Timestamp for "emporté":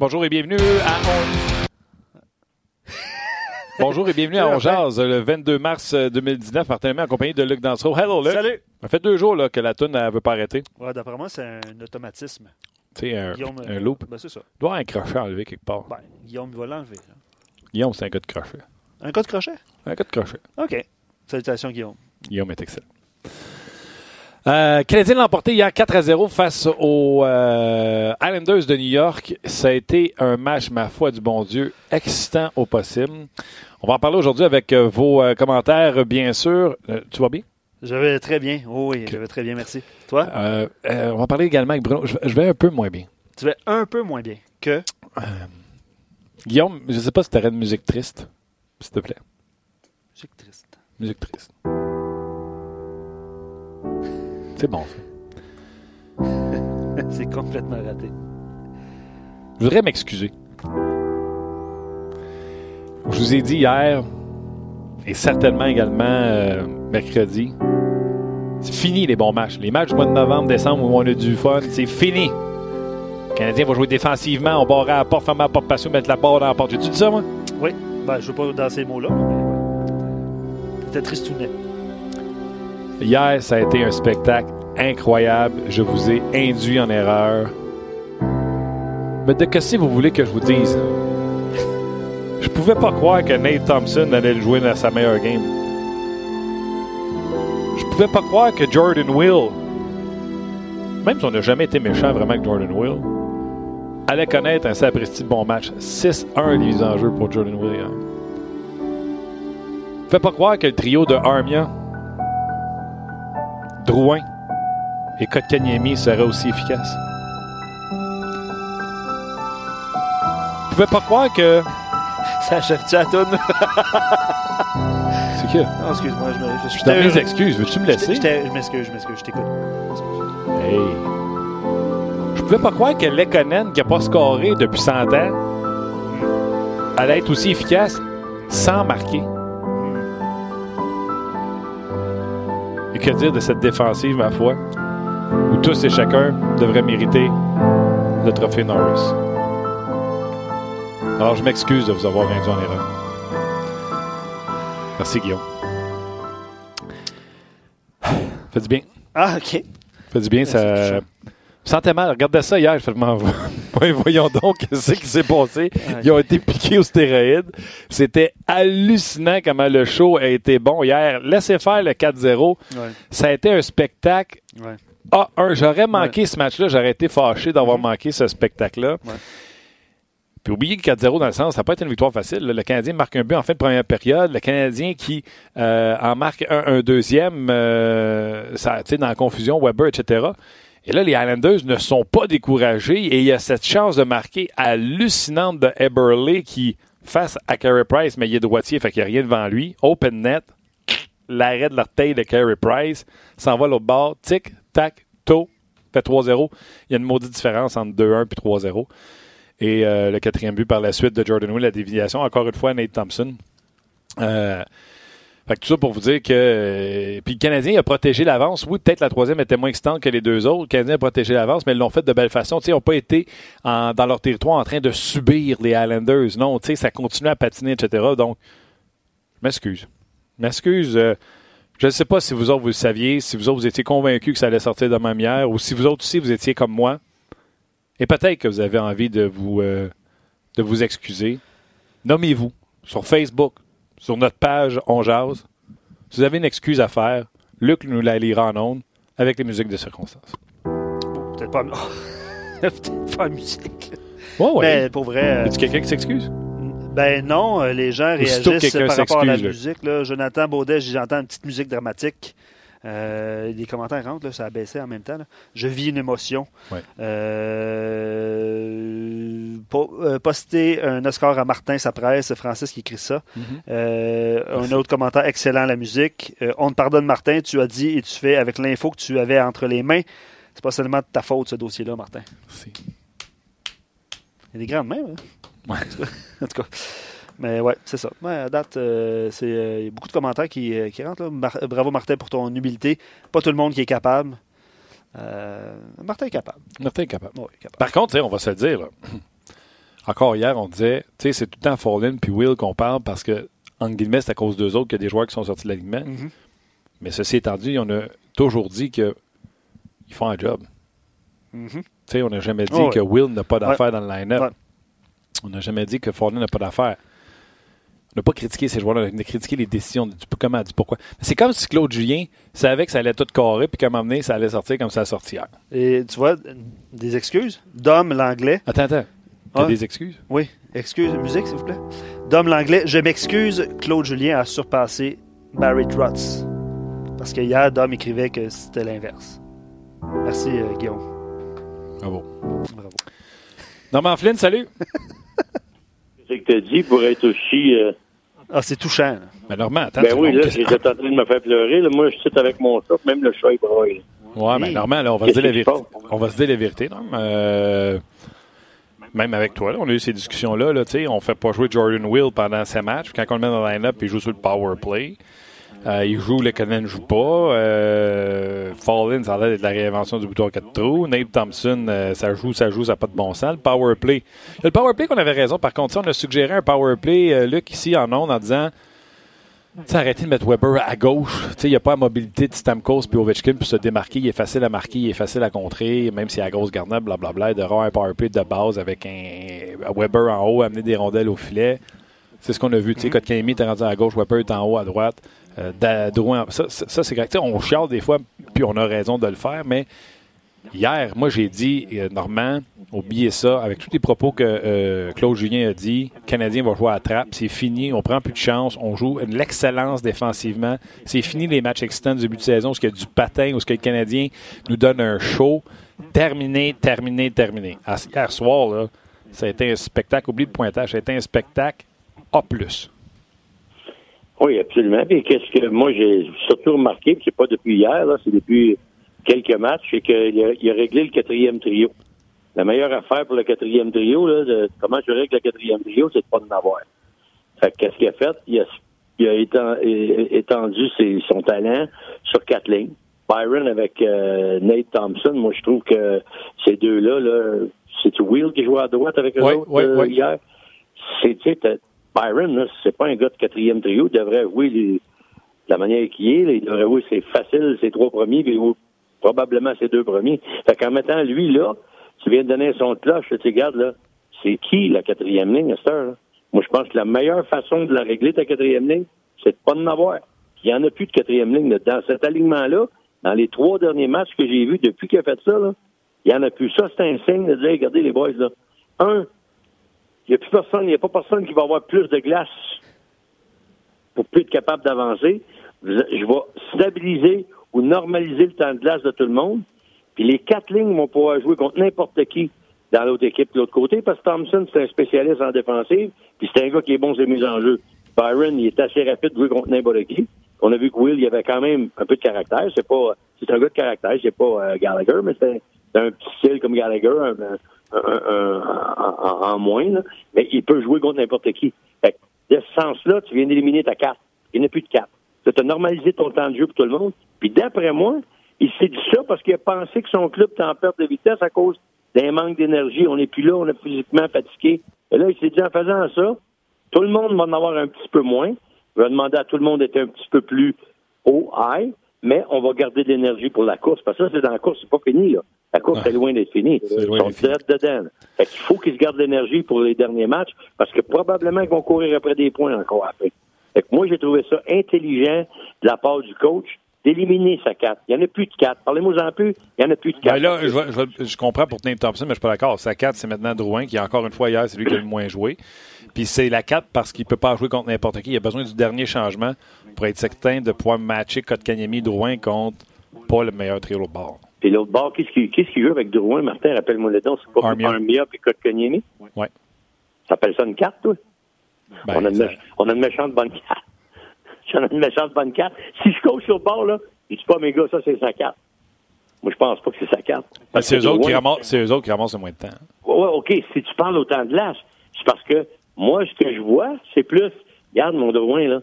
25.24-25.52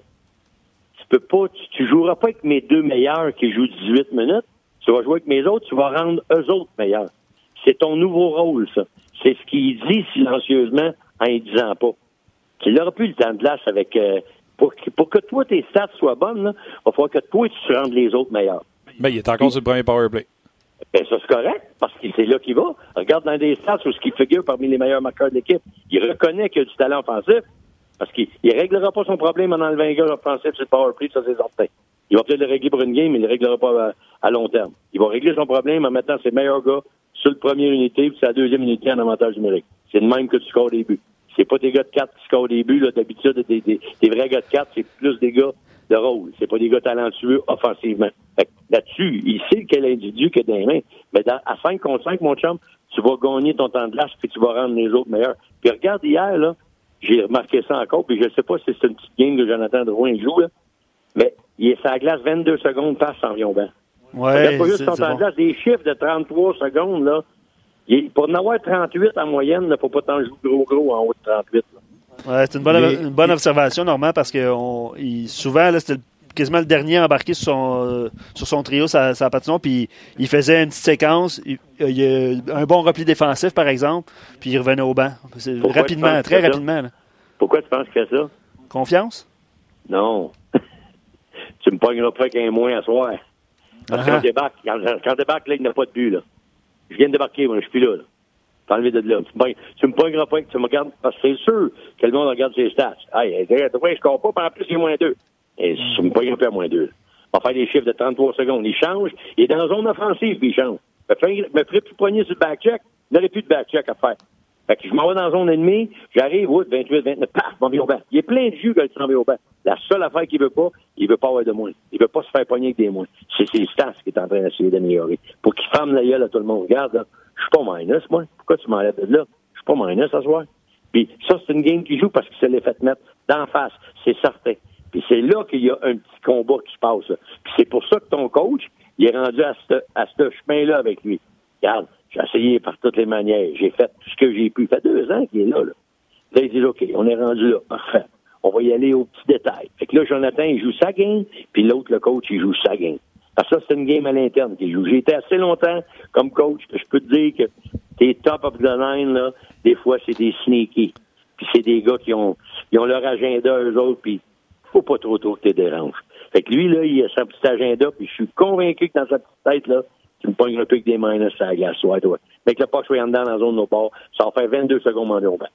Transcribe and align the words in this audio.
tu 0.98 1.05
peux 1.10 1.20
pas, 1.20 1.50
tu, 1.50 1.62
tu 1.72 1.88
joueras 1.88 2.15
pas 2.15 2.27
avec 2.27 2.44
mes 2.44 2.62
deux 2.62 2.82
meilleurs 2.82 3.36
qui 3.36 3.51
jouent 3.51 3.67
18 3.67 4.13
minutes, 4.13 4.46
tu 4.86 4.92
vas 4.92 5.01
jouer 5.01 5.13
avec 5.13 5.27
mes 5.27 5.44
autres, 5.46 5.65
tu 5.68 5.75
vas 5.75 5.89
rendre 5.89 6.22
eux 6.32 6.51
autres 6.51 6.70
meilleurs. 6.77 7.10
C'est 7.65 7.80
ton 7.80 7.96
nouveau 7.96 8.30
rôle, 8.30 8.68
ça. 8.75 8.84
C'est 9.24 9.36
ce 9.36 9.46
qu'il 9.48 9.80
dit 9.88 10.06
silencieusement 10.13 10.94
en 11.20 11.25
y 11.25 11.42
disant 11.42 11.75
pas. 11.75 11.92
Tu 12.60 12.72
n'auras 12.72 12.92
plus 12.92 13.08
le 13.08 13.13
temps 13.15 13.34
de 13.34 13.39
glace 13.39 13.62
avec... 13.65 13.96
Euh, 13.96 14.20
pour, 14.58 14.74
pour, 14.96 15.10
que 15.10 15.20
toi, 15.20 15.44
tes 15.44 15.65
stats 15.70 15.89
soient 15.98 16.15
bonnes, 16.15 16.54
il 16.56 16.82
va 16.86 16.92
falloir 16.92 17.10
que 17.10 17.20
toi, 17.20 17.48
tu 17.50 17.75
rendes 17.75 17.94
les 17.94 18.13
autres 18.15 18.32
meilleurs. 18.32 18.63
Mais 19.00 19.12
il 19.12 19.18
est 19.18 19.27
encore 19.27 19.51
sur 19.51 19.60
le 19.60 19.65
premier 19.65 19.84
power 19.84 20.08
play. 20.10 20.25
Ben, 20.94 21.06
ça, 21.10 21.18
c'est 21.20 21.34
correct, 21.34 21.62
parce 21.80 21.94
que 21.94 22.08
c'est 22.15 22.25
là 22.25 22.39
qu'il 22.39 22.56
va. 22.56 22.74
Regarde 22.96 23.25
dans 23.25 23.38
des 23.38 23.56
stats 23.56 23.80
où 23.86 23.92
ce 23.92 24.00
qui 24.00 24.12
figure 24.12 24.46
parmi 24.46 24.68
les 24.68 24.77
meilleurs 24.77 25.01
marqueurs 25.01 25.30
de 25.30 25.36
l'équipe. 25.36 25.62
Il 25.89 26.10
reconnaît 26.10 26.50
qu'il 26.50 26.62
a 26.62 26.65
du 26.65 26.75
talent 26.75 27.00
offensif, 27.00 27.42
parce 28.00 28.12
qu'il 28.13 28.30
ne 28.44 28.54
réglera 28.54 28.92
pas 28.92 29.04
son 29.04 29.18
problème 29.18 29.51
en 29.51 29.60
enlevant 29.60 29.84
un 29.84 29.94
gars 29.94 30.13
offensif 30.13 30.54
sur 30.54 30.63
le 30.63 30.68
power 30.68 30.94
play, 30.98 31.10
ça, 31.13 31.22
c'est 31.25 31.36
certain. 31.36 31.65
Il 32.10 32.18
va 32.18 32.24
peut-être 32.24 32.39
le 32.39 32.46
régler 32.46 32.70
pour 32.70 32.82
une 32.82 32.94
game, 32.94 33.12
mais 33.12 33.18
il 33.18 33.22
ne 33.22 33.27
le 33.27 33.32
réglera 33.32 33.58
pas 33.58 33.92
à, 34.25 34.32
long 34.32 34.48
terme. 34.50 34.72
Il 34.94 35.00
va 35.00 35.08
régler 35.08 35.34
son 35.36 35.46
problème 35.46 35.86
en 35.86 35.91
mettant 35.91 36.17
ses 36.24 36.32
meilleurs 36.32 36.63
gars 36.63 36.82
sur 37.13 37.32
le 37.32 37.38
première 37.38 37.72
unité 37.72 38.10
puis 38.10 38.20
sa 38.20 38.34
deuxième 38.34 38.63
unité 38.63 38.91
en 38.91 39.00
avantage 39.00 39.36
numérique. 39.38 39.65
C'est 39.91 40.00
le 40.00 40.08
même 40.08 40.27
que 40.27 40.38
tu 40.38 40.48
scores 40.48 40.72
des 40.72 40.84
buts. 40.84 41.00
C'est 41.36 41.46
pas 41.46 41.58
des 41.58 41.72
gars 41.72 41.84
de 41.84 41.89
4 41.89 42.13
qui 42.15 42.25
scorent 42.25 42.48
des 42.48 42.63
buts, 42.63 42.86
d'habitude, 42.96 43.44
des, 43.48 43.62
des, 43.62 44.10
vrais 44.10 44.29
gars 44.29 44.41
de 44.41 44.46
4, 44.50 44.70
c'est 44.74 44.86
plus 44.98 45.20
des 45.20 45.32
gars 45.32 45.51
de 45.89 45.96
rôle. 45.96 46.32
C'est 46.39 46.48
pas 46.48 46.58
des 46.58 46.70
gars 46.70 46.82
talentueux 46.82 47.41
offensivement. 47.48 48.10
Là-dessus, 48.70 49.22
il 49.25 49.41
sait 49.51 49.65
quel 49.65 49.86
individu 49.86 50.32
qui 50.32 50.39
est 50.39 50.48
dans 50.48 50.55
les 50.55 50.65
mains. 50.65 50.79
Mais 51.13 51.24
à 51.27 51.58
5 51.62 51.79
contre 51.82 52.03
5, 52.05 52.22
mon 52.22 52.36
chum, 52.36 52.58
tu 52.89 53.01
vas 53.01 53.17
gagner 53.22 53.53
ton 53.53 53.70
temps 53.70 53.88
de 53.88 53.91
glace 53.91 54.12
puis 54.20 54.29
tu 54.29 54.39
vas 54.39 54.53
rendre 54.53 54.75
les 54.75 54.89
autres 54.89 55.10
meilleurs. 55.10 55.36
Puis 55.62 55.70
regarde 55.70 56.03
hier, 56.03 56.38
là, 56.38 56.55
j'ai 57.01 57.22
remarqué 57.22 57.62
ça 57.67 57.77
encore, 57.77 58.05
puis 58.05 58.22
je 58.22 58.29
sais 58.29 58.44
pas 58.44 58.58
si 58.60 58.65
c'est 58.67 58.88
une 58.88 58.96
petite 58.96 59.17
game 59.17 59.38
que 59.38 59.46
Jonathan 59.46 59.84
Drouin 59.84 60.17
joue, 60.17 60.39
là, 60.39 60.48
mais 61.15 61.34
il 61.60 61.70
est 61.70 61.82
sa 61.82 62.00
glace 62.00 62.22
22 62.22 62.58
secondes, 62.58 62.98
passe 62.98 63.15
en 63.24 63.34
vient 63.34 63.51
bien. 63.51 63.70
Ouais, 64.14 64.56
a 64.56 64.58
pas 64.58 64.66
juste 64.66 64.86
son 64.86 64.96
temps 64.96 65.14
de 65.14 65.18
glace, 65.18 65.36
des 65.36 65.54
chiffres 65.56 65.84
de 65.84 65.94
33 65.94 66.56
secondes, 66.56 67.04
là. 67.04 67.22
Il, 67.88 68.10
pour 68.10 68.28
en 68.30 68.34
avoir 68.34 68.60
38 68.62 69.18
en 69.18 69.28
moyenne, 69.28 69.64
il 69.64 69.70
ne 69.70 69.78
faut 69.78 69.90
pas 69.90 70.02
t'en 70.02 70.20
jouer 70.20 70.34
gros 70.44 70.64
gros 70.64 70.96
en 70.96 71.04
haut 71.04 71.14
de 71.14 71.32
38. 71.32 71.66
Ouais, 72.28 72.46
c'est 72.50 72.58
une 72.58 72.64
bonne, 72.64 72.84
une 72.84 73.10
bonne 73.10 73.32
observation, 73.32 73.84
Normand, 73.84 74.12
parce 74.14 74.32
que 74.32 74.52
on, 74.52 74.96
il, 74.96 75.30
souvent, 75.30 75.70
là, 75.70 75.80
c'était 75.80 76.02
quasiment 76.34 76.60
le 76.60 76.66
dernier 76.66 77.00
embarqué 77.00 77.34
sur 77.34 77.46
son, 77.46 77.86
euh, 77.86 78.10
sur 78.34 78.48
son 78.48 78.64
trio, 78.64 78.88
sa, 78.88 79.14
sa 79.14 79.30
patinoire, 79.30 79.60
puis 79.60 79.90
il 80.18 80.28
faisait 80.28 80.64
une 80.64 80.70
petite 80.70 80.84
séquence. 80.84 81.42
Il, 81.46 81.60
il 81.80 82.50
a 82.52 82.58
un 82.58 82.66
bon 82.66 82.82
repli 82.82 83.06
défensif, 83.06 83.54
par 83.54 83.68
exemple, 83.68 84.12
puis 84.40 84.52
il 84.52 84.58
revenait 84.58 84.82
au 84.82 84.94
banc. 84.94 85.12
Rapidement, 85.74 86.22
très 86.24 86.42
rapidement. 86.42 86.82
Là. 86.82 86.90
Pourquoi 87.38 87.62
tu 87.62 87.70
penses 87.70 87.86
qu'il 87.86 88.06
fait 88.06 88.16
ça? 88.16 88.30
Confiance? 88.70 89.28
Non. 89.90 90.32
tu 91.60 91.72
me 91.72 91.78
pogneras 91.78 92.12
pas 92.12 92.30
qu'un 92.30 92.52
moins 92.52 92.78
à 92.78 92.82
soir. 92.82 93.12
Parce 93.88 94.08
je 94.08 94.22
débarque, 94.22 94.56
quand, 94.65 94.80
quand 95.04 95.12
je 95.12 95.15
débarque, 95.15 95.48
là, 95.48 95.56
il 95.56 95.62
n'a 95.62 95.74
pas 95.74 95.86
de 95.86 95.92
but, 95.92 96.10
là. 96.10 96.20
Je 96.89 96.98
viens 96.98 97.08
de 97.08 97.13
débarquer, 97.13 97.48
moi, 97.48 97.60
je 97.62 97.70
suis 97.70 97.80
là, 97.80 97.96
là. 97.96 98.04
T'enlever 98.68 98.92
de 98.92 99.00
là. 99.01 99.20
Tu 99.77 99.88
me 99.88 99.94
pogneras 99.94 100.25
pas 100.25 100.42
que 100.42 100.51
tu 100.51 100.58
me 100.58 100.63
regardes, 100.63 100.92
parce 101.01 101.15
que 101.18 101.22
c'est 101.22 101.44
sûr 101.44 101.70
que 102.00 102.06
le 102.06 102.12
monde 102.12 102.27
regarde 102.27 102.54
ses 102.56 102.70
stats. 102.72 102.96
Hey, 103.13 103.46
je 103.48 103.54
ne 103.54 103.96
score 103.96 104.22
pas, 104.22 104.32
puis 104.36 104.46
en 104.46 104.50
plus, 104.50 104.65
il 104.70 104.74
est 104.74 104.77
moins 104.77 104.96
deux. 105.00 105.15
Et 105.58 105.75
je 105.75 106.01
me 106.01 106.10
pogne 106.10 106.32
un 106.32 106.36
peu 106.36 106.48
à 106.48 106.50
moins 106.50 106.68
deux. 106.68 106.89
On 107.32 107.38
va 107.38 107.42
faire 107.42 107.54
des 107.54 107.68
chiffres 107.68 107.86
de 107.86 107.92
33 107.92 108.34
secondes. 108.34 108.65
Il 108.65 108.75
change, 108.75 109.12
il 109.38 109.44
est 109.44 109.48
dans 109.48 109.58
la 109.58 109.68
zone 109.68 109.88
offensive, 109.88 110.39
puis 110.39 110.50
il 110.50 110.54
change. 110.54 110.80
Me 111.10 111.15
ferait 111.63 111.82
plus 111.82 111.94
poigner 111.96 112.24
sur 112.24 112.34
le 112.34 112.39
back-check, 112.39 112.82
il 113.12 113.15
n'aurait 113.15 113.30
plus 113.30 113.44
de 113.44 113.48
back-check 113.48 113.88
à 113.88 113.94
faire. 113.94 114.15
Fait 114.68 114.75
que 114.77 114.88
je 114.88 114.94
m'en 114.94 115.08
vais 115.08 115.13
dans 115.13 115.25
la 115.25 115.32
zone 115.32 115.50
ennemie, 115.50 115.92
j'arrive, 116.15 116.50
oui, 116.50 116.65
28, 116.72 117.01
29, 117.01 117.30
paf, 117.32 117.54
m'en 117.62 117.70
vais 117.70 117.77
au 117.77 117.86
banc. 117.86 118.01
Il 118.12 118.18
est 118.18 118.24
plein 118.24 118.50
de 118.50 118.56
jus 118.56 118.74
quand 118.74 118.84
il 118.84 118.92
s'en 118.98 119.06
va 119.06 119.13
au 119.13 119.24
banc. 119.24 119.38
La 119.65 119.75
seule 119.89 120.03
affaire 120.03 120.27
qu'il 120.27 120.39
veut 120.39 120.51
pas, 120.51 120.69
il 120.95 121.10
veut 121.10 121.17
pas 121.17 121.27
avoir 121.27 121.43
de 121.43 121.51
moins. 121.51 121.72
Il 121.91 122.00
veut 122.00 122.07
pas 122.07 122.22
se 122.22 122.29
faire 122.29 122.45
pogner 122.45 122.67
avec 122.67 122.77
des 122.77 122.89
moins. 122.89 123.07
C'est 123.36 123.50
ses 123.50 123.65
stats 123.65 123.93
qu'il 124.03 124.13
est 124.13 124.19
en 124.19 124.27
train 124.27 124.41
d'essayer 124.41 124.69
d'améliorer. 124.69 125.19
Pour 125.41 125.55
qu'il 125.55 125.67
ferme 125.75 125.93
la 125.93 126.03
gueule 126.03 126.22
à 126.22 126.29
tout 126.29 126.38
le 126.38 126.45
monde. 126.45 126.63
Regarde, 126.63 127.05
je 127.36 127.41
suis 127.41 127.50
pas 127.51 127.63
minus, 127.63 128.03
moi. 128.12 128.25
Pourquoi 128.38 128.57
tu 128.57 128.69
m'enlèves 128.69 128.95
de 128.95 129.12
là? 129.12 129.25
Je 129.53 129.60
suis 129.60 129.65
pas 129.65 129.75
minus 129.75 130.13
à 130.13 130.22
soir. 130.22 130.43
Puis 130.91 131.10
ça, 131.27 131.39
c'est 131.45 131.53
une 131.53 131.63
game 131.63 131.84
qu'il 131.84 132.00
joue 132.00 132.10
parce 132.10 132.27
qu'il 132.29 132.38
se 132.38 132.45
l'est 132.45 132.62
fait 132.62 132.81
mettre 132.84 133.01
d'en 133.27 133.48
face. 133.48 133.74
C'est 134.03 134.15
certain. 134.22 134.53
Puis 134.91 135.03
c'est 135.10 135.22
là 135.22 135.43
qu'il 135.45 135.62
y 135.62 135.69
a 135.72 135.77
un 135.81 135.98
petit 135.98 136.22
combat 136.24 136.57
qui 136.65 136.74
se 136.74 136.79
passe. 136.79 137.17
Puis 137.43 137.53
c'est 137.57 137.69
pour 137.69 137.86
ça 137.88 138.00
que 138.00 138.05
ton 138.05 138.29
coach, 138.29 138.62
il 138.98 139.07
est 139.07 139.17
rendu 139.17 139.41
à 139.41 139.55
ce, 139.67 139.74
à 139.95 140.05
ce 140.17 140.29
chemin-là 140.29 140.77
avec 140.77 141.03
lui. 141.03 141.19
Regarde, 141.62 141.88
j'ai 142.12 142.22
essayé 142.22 142.60
par 142.60 142.77
toutes 142.77 142.98
les 142.98 143.05
manières. 143.05 143.50
J'ai 143.55 143.72
fait 143.72 143.88
tout 143.88 144.10
ce 144.10 144.15
que 144.15 144.31
j'ai 144.31 144.50
pu. 144.51 144.67
Ça 144.69 144.77
fait 144.77 144.88
deux 144.88 145.12
ans 145.12 145.25
qu'il 145.25 145.41
est 145.41 145.45
là, 145.45 145.63
là. 145.63 145.74
Là, 146.34 146.41
il 146.43 146.50
dit, 146.50 146.63
OK, 146.63 146.86
on 146.93 147.07
est 147.07 147.15
rendu 147.15 147.50
là. 147.50 147.60
Parfait. 147.67 148.05
On 148.48 148.52
va 148.52 148.62
y 148.62 148.72
aller 148.72 148.94
aux 148.94 149.06
petits 149.06 149.28
détails. 149.28 149.70
Fait 149.80 149.88
que 149.88 149.96
là, 149.96 150.06
Jonathan, 150.06 150.44
il 150.44 150.62
joue 150.62 150.72
sa 150.74 150.94
game, 150.94 151.25
puis 151.52 151.64
l'autre, 151.64 151.92
le 151.92 152.00
coach, 152.00 152.25
il 152.30 152.40
joue 152.40 152.54
sa 152.64 152.78
game. 152.78 153.00
Parce 153.36 153.50
que 153.50 153.56
ça, 153.56 153.62
c'est 153.68 153.74
une 153.74 153.88
game 153.88 154.06
à 154.06 154.12
l'interne 154.12 154.56
qu'il 154.56 154.72
joue. 154.72 154.86
J'ai 154.86 154.98
été 154.98 155.16
assez 155.16 155.38
longtemps 155.38 155.84
comme 156.12 156.30
coach 156.30 156.62
que 156.68 156.78
je 156.78 156.86
peux 156.88 157.00
te 157.00 157.12
dire 157.12 157.34
que 157.36 157.50
tes 157.98 158.14
top 158.14 158.44
of 158.44 158.60
the 158.60 158.78
line, 158.78 159.14
là, 159.14 159.32
des 159.64 159.74
fois, 159.74 159.98
c'est 160.06 160.16
des 160.16 160.32
sneaky. 160.44 160.94
Puis 161.38 161.48
c'est 161.56 161.64
des 161.64 161.82
gars 161.82 161.98
qui 161.98 162.14
ont, 162.14 162.38
ils 162.72 162.78
ont 162.78 162.86
leur 162.86 163.04
agenda, 163.04 163.58
eux 163.58 163.75
autres, 163.80 164.02
puis 164.04 164.22
faut 164.72 164.84
pas 164.84 165.00
trop 165.00 165.18
trop 165.18 165.36
que 165.38 165.50
tu 165.50 165.54
déranges. 165.56 165.98
Fait 166.32 166.44
que 166.44 166.54
lui, 166.54 166.68
là, 166.68 166.86
il 166.86 167.04
a 167.04 167.10
sa 167.16 167.25
petit 167.25 167.48
agenda, 167.48 167.90
puis 167.98 168.06
je 168.06 168.14
suis 168.14 168.28
convaincu 168.36 168.90
que 168.90 169.00
dans 169.00 169.08
sa 169.08 169.18
petite 169.18 169.44
tête, 169.44 169.68
là, 169.68 169.82
tu 170.20 170.28
me 170.28 170.34
pognes 170.34 170.60
un 170.60 170.66
peu 170.66 170.75
avec 170.75 170.86
des 170.86 171.00
minus 171.00 171.34
à 171.42 171.48
la 171.48 171.56
glace, 171.56 171.84
ouais, 171.84 172.00
toi. 172.00 172.20
Mais 172.46 172.54
que 172.54 172.62
le 172.62 172.68
puck 172.68 172.86
soit 172.86 173.02
en 173.02 173.08
dedans 173.08 173.24
dans 173.24 173.32
la 173.32 173.38
zone 173.40 173.52
de 173.52 173.56
nos 173.56 173.66
bords, 173.66 173.92
ça 174.16 174.25
va 174.25 174.32
faire 174.32 174.50
22 174.50 174.82
secondes 174.82 175.12
en 175.12 175.20
banc. 175.36 175.48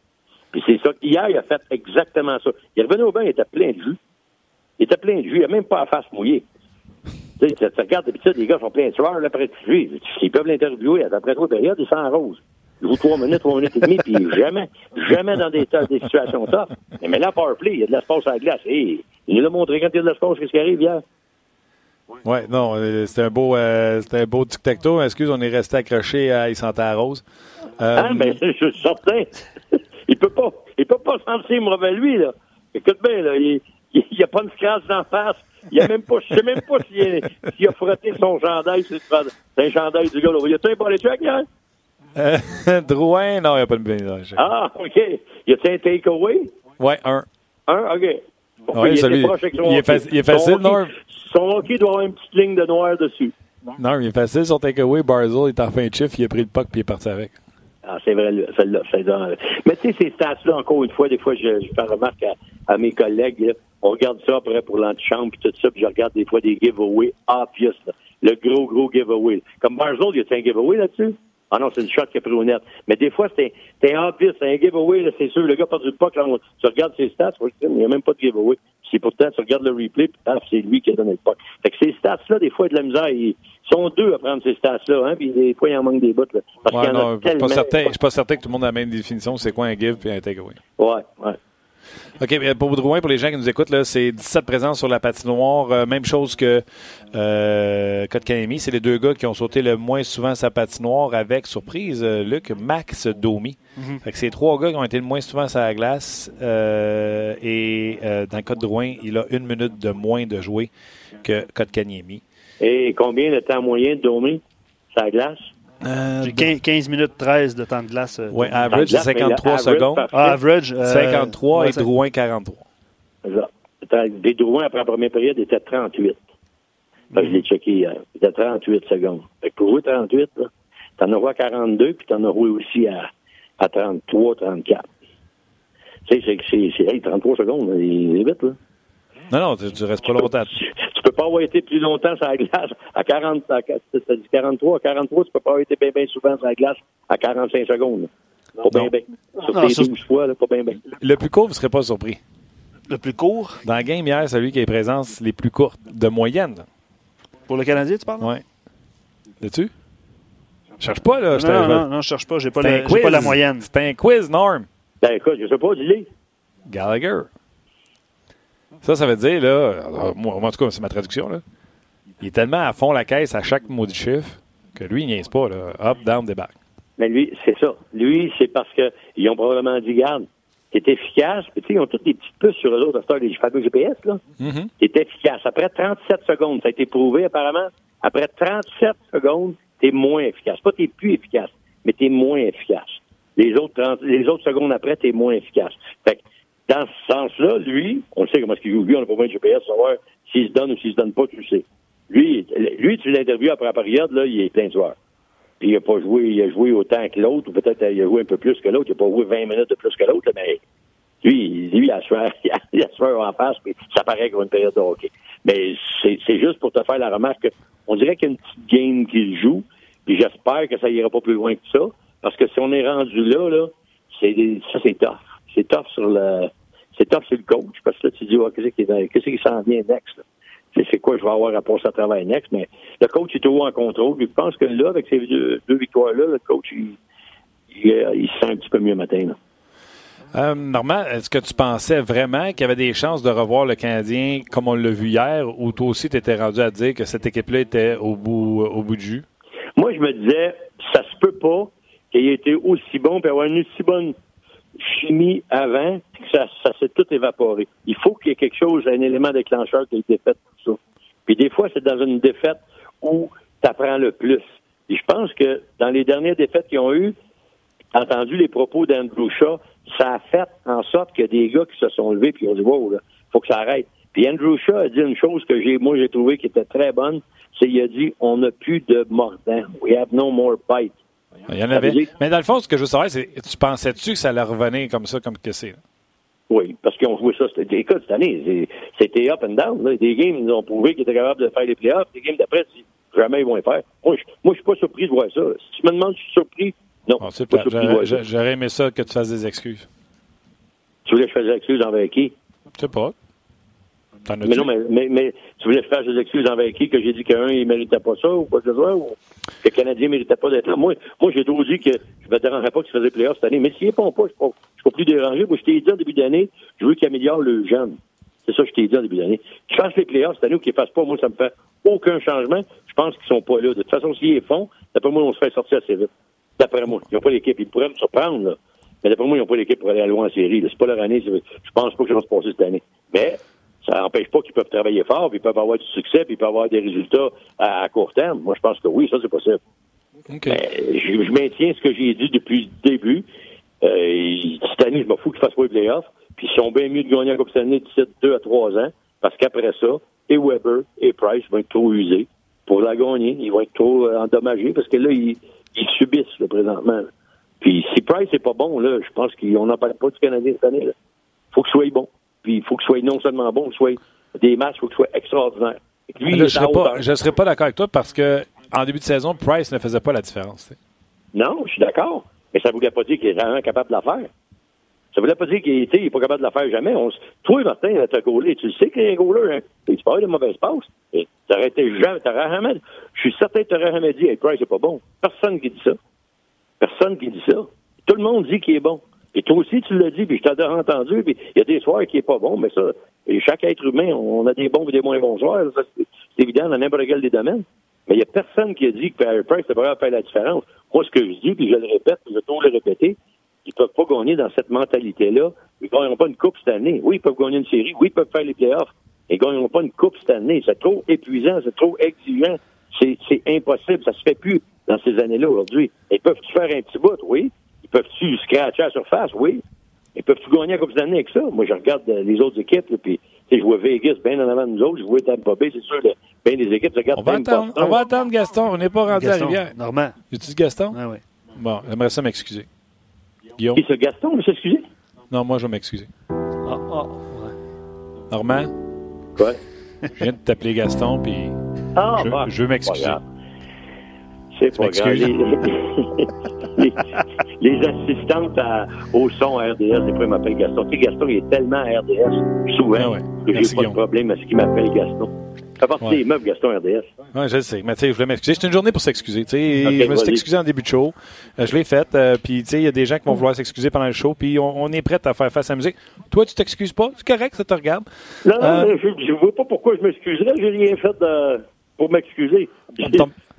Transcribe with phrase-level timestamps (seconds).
[0.53, 0.91] Puis c'est ça.
[1.03, 2.51] Hier, il a fait exactement ça.
[2.77, 3.97] Il est revenu au banc, il était plein de jus.
[4.79, 5.37] Il était plein de jus.
[5.37, 6.45] Il n'a même pas la face mouillée.
[7.41, 10.01] Tu, sais, tu, regardes d'habitude, les gars sont pleins de sueur, là, après lui.
[10.21, 11.05] Ils peuvent l'interviewer.
[11.05, 12.43] Après trois périodes, ils sont en rose.
[12.83, 14.69] Il joue trois minutes, trois minutes et demie, puis jamais,
[15.09, 16.69] jamais dans des, des situations tough.
[17.07, 18.61] Mais là, power play, il y a de l'espace à la glace.
[18.65, 21.03] Il nous l'a montré quand il y a de l'espace, qu'est-ce qui arrive hier?
[22.25, 25.03] Oui, non, euh, c'était un beau, euh, c'était un beau tic-tac-toe.
[25.03, 27.25] Excuse, on est resté accroché à Il sentait rose.
[27.81, 29.23] Euh, ah, mais je suis certain.
[30.11, 32.33] Il peut pas, il peut pas sentir mauvais lui, là.
[32.75, 33.61] Écoute bien, là, il
[33.95, 35.37] n'y a pas de crasse d'en face.
[35.71, 37.23] Il a même pas, je sais même pas s'il
[37.67, 39.01] a, a, frotté son chandail C'est
[39.57, 40.49] un chandail du gars, là.
[40.49, 41.43] Y a-t-il un ball check, hein?
[42.17, 44.37] Euh, Drouin, non, il n'y a pas de bénédiction.
[44.39, 44.97] Ah, OK.
[44.97, 46.51] Y a-t-il un takeaway?
[46.81, 47.25] Oui, un.
[47.69, 48.07] Un, OK.
[48.67, 50.87] Bon, il, celui, il, est facile, il, est facile, non?
[51.33, 53.33] Son hockey doit avoir une petite ligne de noir dessus.
[53.79, 55.03] Non, il est facile, son takeaway.
[55.03, 57.09] Barzell est en fin de chiffre, il a pris le puck puis il est parti
[57.09, 57.31] avec.
[57.93, 58.83] Ah, c'est vrai, celle-là.
[58.93, 62.25] Celle Mais tu sais, ces stats-là, encore une fois, des fois, je, fais remarque
[62.69, 66.13] à, mes collègues, on regarde ça après pour l'antichambre puis tout ça, puis je regarde
[66.13, 67.75] des fois des giveaways obvious,
[68.23, 69.43] le gros, gros giveaway.
[69.61, 71.17] Comme Barzell, il y a un giveaway là-dessus?
[71.51, 72.63] Ah non, c'est une shot qui a pris au net.
[72.87, 73.53] Mais des fois, c'est
[73.93, 75.43] un piste, c'est un giveaway, c'est sûr.
[75.43, 76.25] Le gars pas du puck, là,
[76.61, 78.57] tu regardes ses stats, il n'y a même pas de giveaway.
[78.91, 80.19] C'est pourtant, tu regardes le replay, puis
[80.51, 81.37] c'est lui qui a donné le puck.
[81.63, 83.09] Fait que ces stats-là, des fois, il y a de la misère.
[83.09, 83.37] Ils
[83.71, 86.25] sont deux à prendre ces stats-là, hein, puis des fois, il en manque des bouts.
[86.33, 87.49] Là, parce ouais, qu'il y en a tellement.
[87.49, 89.37] Je suis pas certain que tout le monde a la même définition.
[89.37, 90.55] C'est quoi un give puis un takeaway?
[90.79, 91.35] Ouais, ouais.
[92.21, 95.73] OK, pour Drouin, pour les gens qui nous écoutent, c'est 17 présents sur la patinoire.
[95.73, 96.63] Euh, même chose que
[97.15, 98.59] euh, Kotkaniemi.
[98.59, 102.23] C'est les deux gars qui ont sauté le moins souvent sa patinoire avec, surprise, euh,
[102.23, 103.57] Luc, Max Domi.
[103.77, 106.31] Mm Fait que c'est trois gars qui ont été le moins souvent sur la glace.
[106.43, 110.71] Euh, et dans le cas de Drouin, il a une minute de moins de jouer
[111.23, 112.23] que Kotkaniemi.
[112.61, 114.41] Et combien de temps moyen de Domi
[114.93, 115.39] sur la glace?
[115.85, 118.19] Euh, J'ai 15 minutes 13 de temps de glace.
[118.19, 119.99] Euh, oui, average, c'est 53 secondes.
[120.13, 120.75] Ah, average.
[120.75, 122.57] 53 euh, et Drouin 43.
[124.23, 126.17] Des Drouin, après la première période, était 38.
[127.15, 127.97] Je l'ai checké hier.
[128.15, 129.23] Il était 38 secondes.
[129.41, 130.31] Fait que pour jouer 38,
[130.99, 133.11] t'en as à 42, puis t'en as aussi à,
[133.59, 134.85] à 33, 34.
[136.09, 138.51] Tu sais, c'est 33 secondes, il est vite, là.
[139.33, 140.45] Non, non, tu, tu restes pas longtemps.
[140.45, 143.61] Tu, tu, peux pas avoir été plus longtemps sur la glace à 40, à,
[144.33, 146.77] 43, à 43, tu peux pas avoir été bien, bien souvent sur la glace
[147.09, 148.09] à 45 secondes.
[148.57, 149.01] Pas bien, bien.
[149.45, 150.75] Sur Non, tes ça, 12 fois, là, pas bien, bien.
[151.01, 152.19] Le plus court, vous ne serez pas surpris.
[152.89, 153.59] Le plus court?
[153.65, 156.57] Dans le game hier, celui qui a les présences les plus courtes, de moyenne.
[157.47, 158.21] pour le Canadien, tu parles?
[158.23, 158.37] Oui.
[159.41, 159.71] L'as-tu?
[160.81, 161.33] Cherche pas, là.
[161.33, 162.39] Non, je non, je- non, non, je cherche pas.
[162.39, 163.61] J'ai pas, j'ai pas la moyenne.
[163.61, 164.65] C'est un quiz, Norm.
[165.03, 166.07] Ben, écoute, je sais pas, dis-le.
[166.69, 167.21] Gallagher.
[168.81, 171.41] Ça, ça veut dire, là, alors, moi, en tout cas, c'est ma traduction, là.
[172.23, 174.41] Il est tellement à fond la caisse à chaque maudit chiffre
[174.75, 175.73] que lui, il niaise pas, là.
[175.81, 176.55] Up, down, débarque.
[176.99, 177.75] Mais lui, c'est ça.
[177.95, 180.27] Lui, c'est parce qu'ils ont probablement dit, garde,
[180.71, 181.45] t'es efficace.
[181.53, 183.63] Puis, tu sais, ils ont toutes des petites puces sur eux autres, à les fameux
[183.63, 184.19] GPS, là.
[184.79, 185.41] T'es efficace.
[185.45, 187.69] Après 37 secondes, ça a été prouvé, apparemment.
[188.03, 190.61] Après 37 secondes, t'es moins efficace.
[190.61, 191.51] Pas t'es plus efficace,
[191.85, 192.89] mais t'es moins efficace.
[193.37, 195.73] Les autres, 30 les autres secondes après, t'es moins efficace.
[196.07, 196.21] Fait que,
[196.71, 198.85] dans ce sens-là, lui, on sait comment est-ce qu'il joue.
[198.85, 199.95] Lui, on n'a pas besoin de GPS savoir
[200.31, 201.65] s'il se donne ou s'il se donne pas, tu le sais.
[202.09, 202.47] Lui,
[202.79, 204.95] lui, tu l'interviews après la période, là, il est plein de soir.
[205.59, 208.05] Puis il a pas joué, il a joué autant que l'autre, ou peut-être il a
[208.05, 208.89] joué un peu plus que l'autre.
[208.89, 210.61] Il a pas joué 20 minutes de plus que l'autre, mais
[211.25, 212.31] lui, lui, il a sueur,
[212.73, 215.11] il a, sueur en face, puis ça paraît comme une période de hockey.
[215.45, 217.49] Mais c'est juste pour te faire la remarque que
[217.89, 219.65] on dirait qu'il y a une petite game qu'il joue,
[220.07, 221.81] puis j'espère que ça ira pas plus loin que ça,
[222.23, 223.67] parce que si on est rendu là, là,
[224.21, 224.37] c'est
[224.73, 225.19] ça c'est tough.
[225.55, 226.49] C'est tough sur le
[226.97, 229.39] c'est tough sur le coach, parce que là, tu dis, ouais, qu'est-ce qui, qu'est-ce qui
[229.43, 230.21] s'en vient next?
[230.75, 232.69] C'est c'est quoi je vais avoir à passer à travail next, mais
[233.01, 234.17] le coach est toujours en contrôle.
[234.17, 236.95] Puis je pense que là, avec ces deux, deux victoires-là, le coach, il,
[237.71, 239.27] il, il se sent un petit peu mieux matin.
[239.27, 239.35] Là.
[240.37, 243.75] Euh, Normand, est-ce que tu pensais vraiment qu'il y avait des chances de revoir le
[243.75, 247.05] Canadien comme on l'a vu hier, ou toi aussi, tu étais rendu à dire que
[247.05, 249.25] cette équipe-là était au bout, au bout du jus?
[249.77, 250.55] Moi, je me disais,
[250.93, 251.69] ça se peut pas
[252.13, 254.15] qu'il ait été aussi bon, puis avoir une aussi bonne
[254.83, 257.69] chimie avant, que ça, ça s'est tout évaporé.
[257.87, 260.77] Il faut qu'il y ait quelque chose, un élément déclencheur qui a été fait pour
[260.77, 260.81] ça.
[261.27, 262.59] Puis des fois, c'est dans une défaite
[263.03, 263.31] où
[263.63, 264.43] tu apprends le plus.
[264.89, 267.15] Et je pense que dans les dernières défaites qu'ils ont eues,
[267.95, 269.59] entendu les propos d'Andrew Shaw,
[269.99, 272.61] ça a fait en sorte a des gars qui se sont levés puis ont dit
[272.61, 272.99] wow, là,
[273.33, 273.87] faut que ça arrête.
[274.13, 276.93] Puis Andrew Shaw a dit une chose que j'ai, moi, j'ai trouvé qui était très
[276.93, 277.21] bonne,
[277.59, 279.63] c'est qu'il a dit on n'a plus de mordant.
[279.81, 280.93] We have no more bite.
[281.49, 282.09] Il y en avait.
[282.21, 284.43] Mais dans le fond, ce que je veux savoir, c'est tu pensais-tu que ça allait
[284.43, 285.75] revenir comme ça, comme que c'est?
[286.49, 287.45] Oui, parce qu'ils ont joué ça.
[287.57, 289.85] Écoute, cette année, c'était up and down.
[289.85, 289.97] Là.
[289.97, 292.09] Des games, ils ont prouvé qu'ils étaient capables de faire les playoffs.
[292.13, 292.67] Des games d'après,
[293.17, 293.83] jamais ils vont les faire.
[294.05, 295.41] Moi, je, je suis pas surpris de voir ça.
[295.59, 296.75] Si tu me demandes si je suis surpris,
[297.09, 297.19] non.
[297.21, 297.63] Bon, je c'est pas
[298.23, 299.89] j'aurais aimé ça que tu fasses des excuses.
[301.05, 302.33] Tu voulais que je fasse des excuses envers qui?
[302.77, 303.13] Je sais pas.
[304.29, 306.89] Mais non, mais, mais, mais tu voulais faire des excuses envers qui?
[306.89, 308.95] Que j'ai dit qu'un, il méritait pas ça ou quoi que ce soit?
[308.95, 309.07] Ou
[309.63, 310.77] que le Canadien méritait pas d'être là?
[310.77, 313.59] Moi, moi j'ai toujours dit que je me dérangerais pas qu'il faisait playoffs cette année.
[313.59, 315.47] Mais s'il répond pas, je ne suis plus dérangé.
[315.47, 317.97] Moi, je t'ai dit en début d'année, je veux qu'il améliore le jeune.
[318.47, 319.41] C'est ça que je t'ai dit en début d'année.
[319.69, 321.53] Qu'il fasse les playoffs cette année ou qu'il ne fasse pas, moi, ça me fait
[321.85, 322.63] aucun changement.
[322.87, 323.69] Je pense qu'ils sont pas là.
[323.71, 326.11] De toute façon, s'ils les font, d'après moi, on se fait sortir assez vite.
[326.59, 327.01] D'après moi.
[327.11, 327.59] Ils n'ont pas l'équipe.
[327.59, 328.55] Ils pourraient me surprendre, là.
[329.03, 330.63] Mais d'après moi, ils n'ont pas l'équipe pour aller loin en série.
[330.69, 331.23] C'est pas leur année.
[331.25, 332.83] Je pense pas que ça va se passer cette année.
[333.15, 333.37] Mais
[333.91, 336.37] ça n'empêche pas qu'ils peuvent travailler fort, puis ils peuvent avoir du succès, puis ils
[336.37, 338.41] peuvent avoir des résultats à, à court terme.
[338.41, 339.59] Moi, je pense que oui, ça, c'est possible.
[340.95, 343.25] Je, je maintiens ce que j'ai dit depuis le début.
[343.83, 344.37] Euh,
[344.71, 346.05] cette année, je m'en fous qu'ils fassent pas les playoffs.
[346.37, 348.91] Puis ils sont bien mieux de gagner la Coupe Stanley d'ici deux à trois ans.
[349.21, 349.89] Parce qu'après ça,
[350.29, 352.29] et Weber et Price vont être trop usés
[352.67, 353.37] pour la gagner.
[353.41, 355.37] Ils vont être trop euh, endommagés parce que là, ils,
[355.77, 356.93] ils subissent présentement.
[356.93, 357.09] là.
[357.59, 360.53] Puis si Price n'est pas bon, là, je pense qu'on n'en parle pas du Canadien
[360.53, 360.83] cette année.
[360.85, 360.93] Il
[361.53, 362.09] faut qu'il soit bon.
[362.43, 363.95] Puis il faut qu'il soit non seulement bon, qu'il soit
[364.41, 365.79] des matchs, il faut qu'il soit extraordinaire.
[366.19, 369.05] Lui, il je ne serais, serais pas d'accord avec toi parce que en début de
[369.05, 370.69] saison, Price ne faisait pas la différence.
[370.69, 370.77] tu.
[371.39, 372.25] Non, je suis d'accord.
[372.53, 374.29] Mais ça ne voulait pas dire qu'il est vraiment capable de la faire.
[375.15, 376.95] Ça ne voulait pas dire qu'il il n'est pas capable de la faire jamais.
[376.95, 377.11] On,
[377.43, 378.57] toi, Martin, t'as gaulé.
[378.57, 379.57] Tu le sais qu'il est un goaler.
[379.57, 379.61] Hein?
[379.87, 380.85] Tu parles de mauvaise passe.
[381.13, 382.81] Et t'aurais été jamais, jamais,
[383.15, 385.01] je suis certain que tu n'aurais jamais dit, hey, Price, c'est pas bon.
[385.21, 385.93] Personne qui dit ça.
[386.79, 387.57] Personne qui dit ça.
[388.07, 389.01] Tout le monde dit qu'il est bon.
[389.35, 391.81] Et toi aussi, tu l'as dit, puis je t'ai entendu, puis il y a des
[391.81, 392.83] soirs qui est pas bon, mais ça,
[393.27, 395.67] et chaque être humain, on a des bons et des moins bons soirs.
[395.97, 397.63] C'est évident dans n'importe quel des domaines.
[398.09, 400.65] Mais il n'y a personne qui a dit que Harry Price devrait faire la différence.
[400.93, 403.17] Moi, ce que je dis, puis je le répète, puis je toujours le répéter,
[403.67, 405.51] ils peuvent pas gagner dans cette mentalité-là.
[405.81, 407.01] Ils ne gagneront pas une coupe cette année.
[407.05, 407.95] Oui, ils peuvent gagner une série.
[408.01, 408.93] Oui, ils peuvent faire les playoffs.
[409.29, 410.63] Ils ne gagneront pas une coupe cette année.
[410.67, 412.57] C'est trop épuisant, c'est trop exigeant.
[413.01, 414.03] C'est impossible.
[414.05, 415.91] Ça se fait plus dans ces années-là aujourd'hui.
[416.11, 417.17] Ils peuvent-tu faire un petit bout?
[417.23, 417.53] Oui.
[417.93, 419.31] Ils peuvent-tu scratcher à la surface?
[419.35, 419.61] Oui.
[420.17, 421.41] Ils peuvent-tu gagner la coupe cette année avec ça?
[421.53, 424.39] Moi, je regarde euh, les autres équipes, là, puis tu sais, je vois Vegas bien
[424.45, 424.99] en avant de nous autres.
[424.99, 425.97] Je vois Tampa Bay, c'est sûr.
[426.05, 426.11] là,
[426.45, 428.63] Bien des équipes, je regarde On va, attendre, on va attendre Gaston.
[428.73, 429.73] On n'est pas rendu à Gaston, Rivière.
[429.77, 430.11] Normand.
[430.33, 430.93] J'ai-tu dit Gaston?
[430.97, 431.19] Ah, oui.
[431.59, 432.67] Bon, j'aimerais ça m'excuser.
[433.59, 433.77] Guillaume?
[433.77, 434.83] Qui, c'est Gaston, mais s'excuser?
[435.31, 436.07] Non, moi, je vais m'excuser.
[436.31, 436.35] Ah,
[436.93, 438.31] ah, ouais.
[438.33, 438.65] Normand?
[439.37, 439.53] Quoi?
[440.03, 441.35] Je viens de t'appeler Gaston, puis
[441.97, 443.05] Ah, je, bah, je veux m'excuser.
[443.05, 443.23] pas grave.
[444.59, 445.15] C'est pas grave.
[445.15, 445.27] Les,
[446.79, 446.93] les-
[447.61, 450.85] les assistantes à- au son à RDS, des fois, ils m'appellent Gaston.
[450.91, 453.19] Tu sais, Gaston, il est tellement à RDS, souvent, Ah ouais.
[453.47, 455.29] que j'ai pas de problème à ce qu'il m'appelle Gaston.
[455.79, 456.17] Ça fait partie Ouais.
[456.19, 457.05] des meubles, Gaston RDS.
[457.35, 457.83] Oui, je le sais.
[457.83, 458.55] Mais tu sais, je voulais m'excuser.
[458.61, 459.45] C'est une journée pour s'excuser.
[459.47, 461.15] Tu sais, Ok, je me suis excusé en début de show.
[461.59, 462.07] Euh, je l'ai fait.
[462.15, 464.13] euh, puis, tu sais, il y a des gens qui vont vouloir s'excuser pendant le
[464.13, 464.35] show.
[464.35, 465.97] Puis, on, on est prêt à faire face à la musique.
[466.31, 467.09] Toi, tu t'excuses pas?
[467.17, 468.05] C'est correct, ça te regarde.
[468.45, 470.53] Non, non, Euh, je ne vois pas pourquoi je m'excuserais.
[470.59, 471.61] J'ai rien fait de-
[471.97, 472.69] pour m'excuser.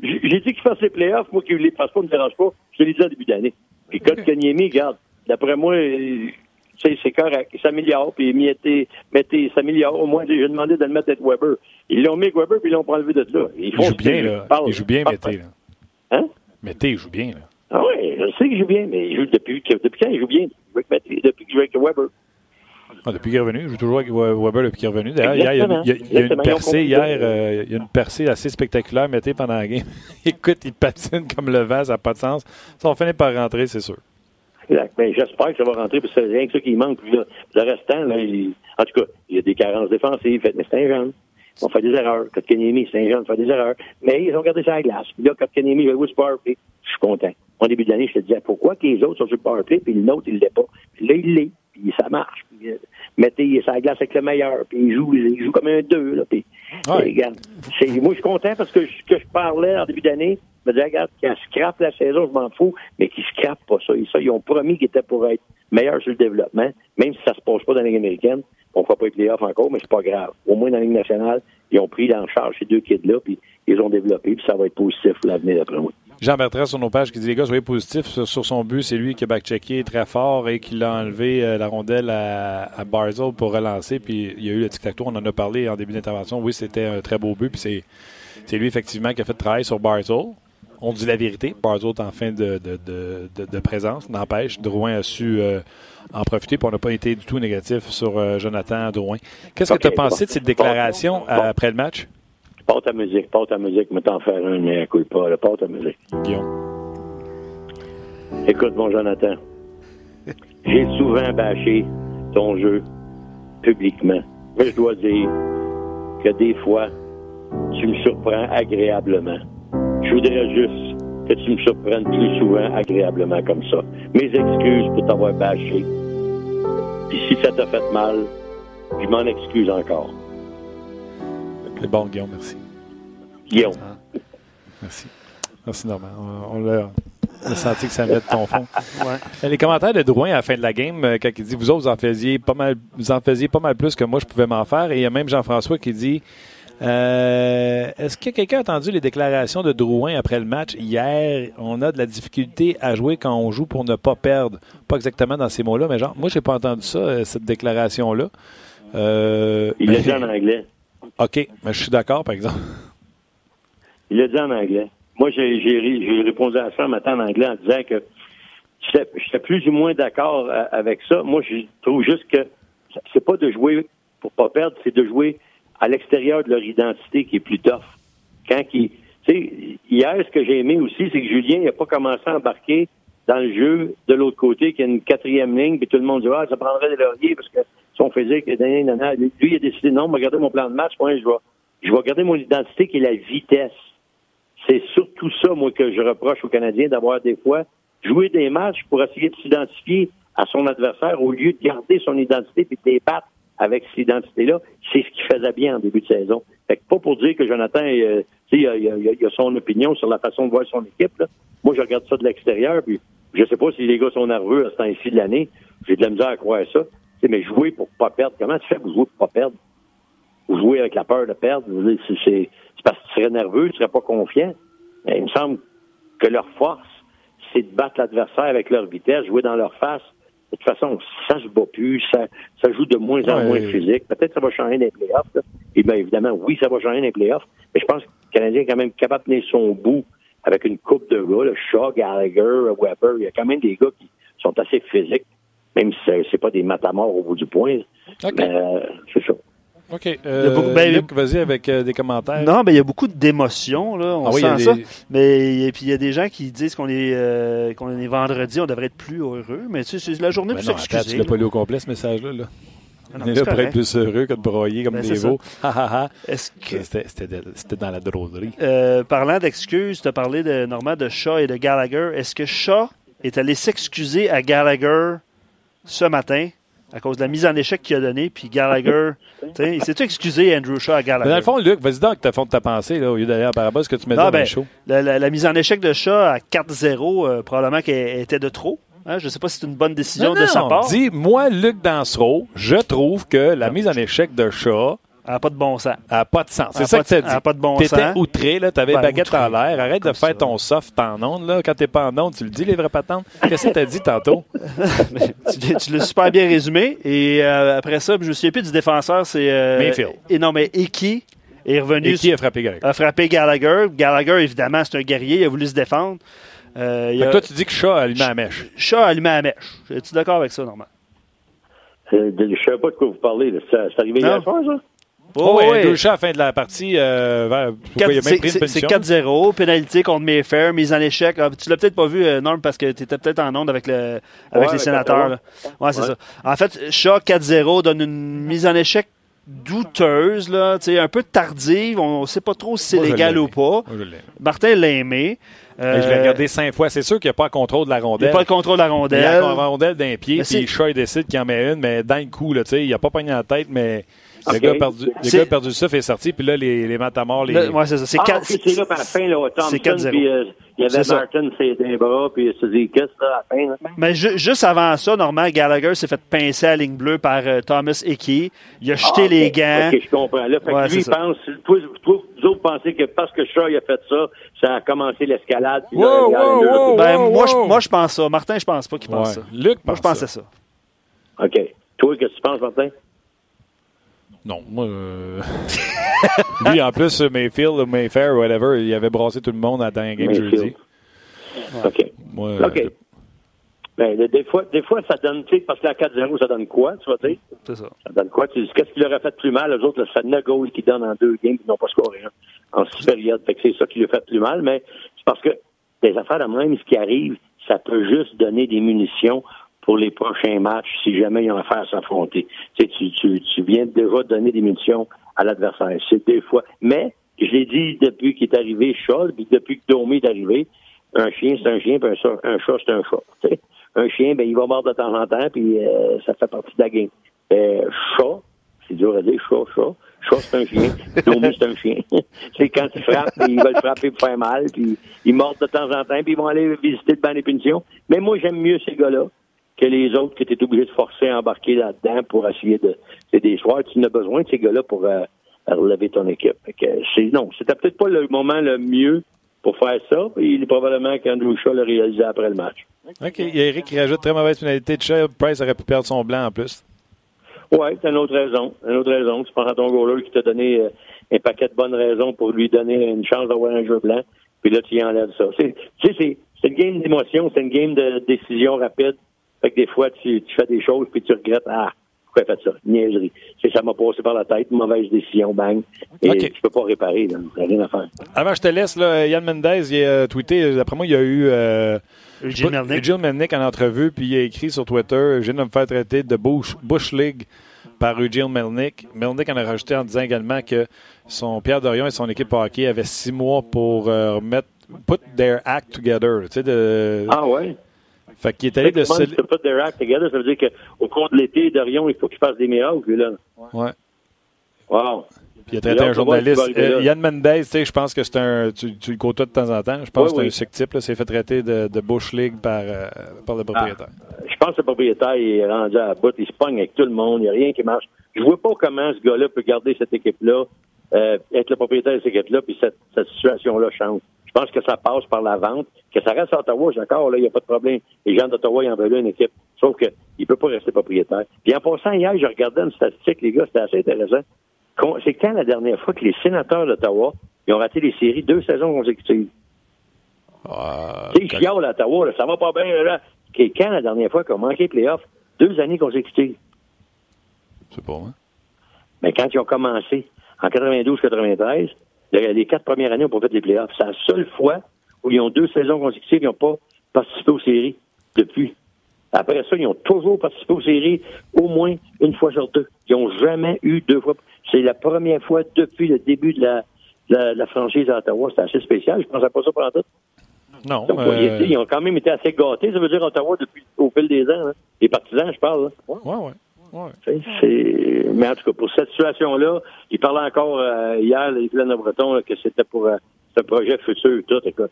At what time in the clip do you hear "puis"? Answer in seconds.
3.89-3.99, 8.13-8.33, 12.61-12.71, 37.01-37.11, 45.15-45.23, 49.79-49.93, 50.93-51.05, 51.73-51.93, 52.59-52.69, 54.67-54.77, 56.29-56.45, 73.23-73.37, 74.35-74.43, 83.99-84.33, 87.49-87.59, 96.59-96.67, 127.09-127.19, 185.77-185.87, 202.65-202.77, 212.83-212.99, 255.73-255.83, 278.29-278.49, 350.43-350.67, 356.35-356.45, 360.09-360.27, 362.33-362.47, 419.35-419.47, 421.99-422.09, 425.51-425.79, 434.71-434.97, 436.23-436.33, 464.61-464.71, 471.11-471.21, 484.11-484.25, 505.67-505.75, 522.63-522.75, 531.63-531.73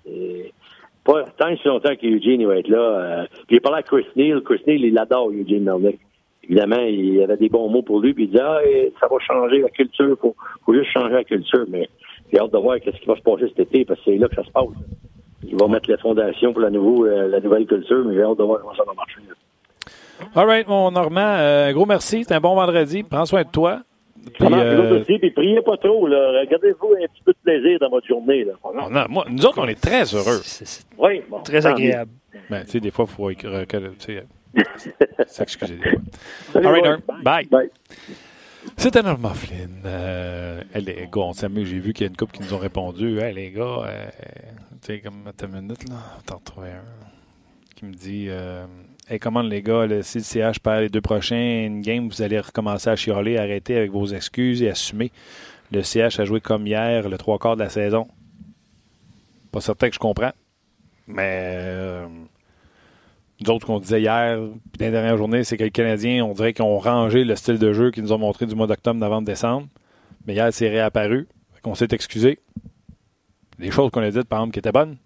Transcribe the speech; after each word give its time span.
pas 1.04 1.24
tant 1.38 1.56
si 1.58 1.68
longtemps 1.68 1.96
qu'Eugene 1.96 2.46
va 2.46 2.58
être 2.58 2.68
là. 2.68 2.80
Euh, 2.80 3.26
puis 3.48 3.58
il 3.58 3.62
parlait 3.62 3.80
à 3.80 3.84
Chris 3.84 4.06
Neal. 4.16 4.42
Chris 4.42 4.62
Neal, 4.68 4.86
il 4.86 4.98
adore 4.98 5.32
Eugene 5.32 5.64
Melnick. 5.64 6.00
Évidemment, 6.44 6.82
il 6.82 7.22
avait 7.22 7.38
des 7.38 7.50
bons 7.50 7.70
mots 7.70 7.84
pour 7.84 8.00
lui, 8.00 8.14
puis 8.14 8.24
il 8.24 8.30
disait 8.32 8.44
ah, 8.44 8.60
ça 9.00 9.08
va 9.08 9.20
changer 9.20 9.60
la 9.60 9.70
culture, 9.70 10.18
faut, 10.20 10.36
faut 10.66 10.74
juste 10.74 10.92
changer 10.92 11.14
la 11.14 11.24
culture. 11.24 11.66
Mais 11.68 11.90
j'ai 12.32 12.40
hâte 12.40 12.52
de 12.52 12.58
voir 12.58 12.78
ce 12.84 12.90
qui 12.90 13.06
va 13.06 13.16
se 13.16 13.22
passer 13.22 13.48
cet 13.50 13.60
été, 13.60 13.86
parce 13.86 14.00
que 14.00 14.12
c'est 14.12 14.18
là 14.18 14.28
que 14.28 14.36
ça 14.36 14.44
se 14.44 14.52
passe. 14.52 14.66
Il 15.48 15.56
va 15.58 15.68
mettre 15.68 15.90
les 15.90 15.98
fondations 15.98 16.52
pour 16.52 16.62
la, 16.62 16.70
nouveau, 16.70 17.06
la 17.06 17.40
nouvelle 17.40 17.66
culture, 17.66 18.04
mais 18.06 18.16
j'ai 18.16 18.24
hâte 18.24 18.38
de 18.38 18.44
voir 18.44 18.62
comment 18.62 18.76
ça 18.76 18.84
va 18.84 18.94
marcher. 18.94 19.22
All 20.36 20.46
right, 20.46 20.68
mon 20.68 20.92
Normand, 20.92 21.22
euh, 21.22 21.72
gros 21.72 21.86
merci. 21.86 22.24
C'est 22.28 22.34
un 22.34 22.40
bon 22.40 22.56
vendredi. 22.56 23.04
Prends 23.04 23.26
soin 23.26 23.44
de 23.44 23.50
toi. 23.50 23.82
Puis, 24.34 24.48
euh... 24.52 25.00
aussi, 25.00 25.18
puis 25.18 25.32
priez 25.32 25.62
pas 25.62 25.78
trop. 25.78 26.08
Là. 26.08 26.42
Regardez-vous 26.42 26.94
un 27.02 27.08
petit 27.08 27.24
peu 27.24 27.32
de 27.32 27.38
plaisir 27.44 27.80
dans 27.80 27.90
votre 27.90 28.08
journée. 28.08 28.44
Là. 28.44 28.54
On 28.64 28.96
a, 28.96 29.08
moi, 29.08 29.26
nous 29.30 29.46
autres, 29.46 29.60
on 29.60 29.68
est 29.68 29.80
très 29.80 30.04
heureux. 30.04 30.42
oui, 30.98 31.22
bon, 31.30 31.40
très 31.42 31.66
agréable. 31.66 32.12
Ben, 32.50 32.64
tu 32.66 32.72
sais, 32.72 32.80
des 32.80 32.92
fois, 32.92 33.06
il 33.08 33.16
faut 33.16 33.30
s'excuser 35.28 35.76
des 35.76 35.90
fois. 35.92 36.62
All 36.62 36.82
right, 36.82 37.04
Bye. 37.24 37.48
Bye. 37.50 37.70
C'était 38.78 39.02
Norma 39.02 39.34
Flynn. 39.34 39.82
Euh, 39.86 40.62
les 40.76 41.08
gars, 41.12 41.22
on 41.22 41.34
s'amuse. 41.34 41.70
J'ai 41.70 41.80
vu 41.80 41.94
qu'il 41.94 42.06
y 42.06 42.08
a 42.08 42.10
une 42.10 42.18
couple 42.18 42.38
qui 42.38 42.44
nous 42.44 42.54
ont 42.54 42.60
répondu. 42.60 43.20
Hey, 43.20 43.34
les 43.34 43.52
gars, 43.52 43.84
euh, 43.86 44.06
tu 44.82 44.94
sais, 44.94 45.00
comme 45.00 45.32
ta 45.36 45.48
minute, 45.48 45.88
là, 45.90 45.96
t'en 46.26 46.38
retrouver 46.38 46.70
un 46.70 47.10
qui 47.76 47.86
me 47.86 47.94
dit 47.94 48.28
euh, 48.30 48.66
Hey, 49.12 49.18
comment 49.18 49.42
les 49.42 49.64
gars, 49.64 49.88
si 50.04 50.20
le 50.20 50.24
CH 50.24 50.60
perd 50.60 50.82
les 50.82 50.90
deux 50.90 51.02
prochains 51.02 51.80
games, 51.82 52.08
vous 52.08 52.22
allez 52.22 52.40
recommencer 52.40 52.92
à 52.92 52.96
chialer, 52.96 53.40
arrêter 53.40 53.76
avec 53.76 53.90
vos 53.90 54.06
excuses 54.06 54.62
et 54.62 54.70
assumer. 54.70 55.12
Le 55.72 55.82
CH 55.82 56.20
a 56.20 56.26
joué 56.26 56.42
comme 56.42 56.68
hier, 56.68 57.10
le 57.10 57.18
trois 57.18 57.40
quarts 57.40 57.56
de 57.56 57.64
la 57.64 57.70
saison. 57.70 58.08
Pas 59.52 59.62
certain 59.62 59.90
que 59.90 59.96
je 59.96 60.00
comprends. 60.00 60.34
Mais 61.08 61.56
euh, 61.56 62.08
nous 63.40 63.50
autres, 63.50 63.66
qu'on 63.66 63.80
disait 63.80 64.00
hier, 64.00 64.38
dans 64.38 64.60
les 64.80 64.92
dernières 64.92 65.18
journées, 65.18 65.44
c'est 65.44 65.58
que 65.58 65.64
les 65.64 65.72
Canadiens, 65.72 66.24
on 66.24 66.34
dirait 66.34 66.54
qu'ils 66.54 66.66
ont 66.66 66.78
rangé 66.78 67.24
le 67.24 67.36
style 67.36 67.58
de 67.58 67.74
jeu 67.74 67.90
qu'ils 67.90 68.04
nous 68.04 68.14
ont 68.14 68.20
montré 68.20 68.46
du 68.46 68.54
mois 68.54 68.68
d'octobre, 68.68 69.00
novembre, 69.00 69.26
décembre. 69.26 69.68
Mais 70.28 70.36
hier, 70.36 70.54
c'est 70.54 70.70
réapparu. 70.70 71.28
On 71.64 71.74
s'est 71.74 71.88
excusé. 71.94 72.38
Les 73.58 73.72
choses 73.72 73.90
qu'on 73.90 74.04
a 74.04 74.12
dites, 74.12 74.26
par 74.26 74.42
exemple, 74.42 74.54
qui 74.54 74.60
étaient 74.60 74.72
bonnes. 74.72 74.98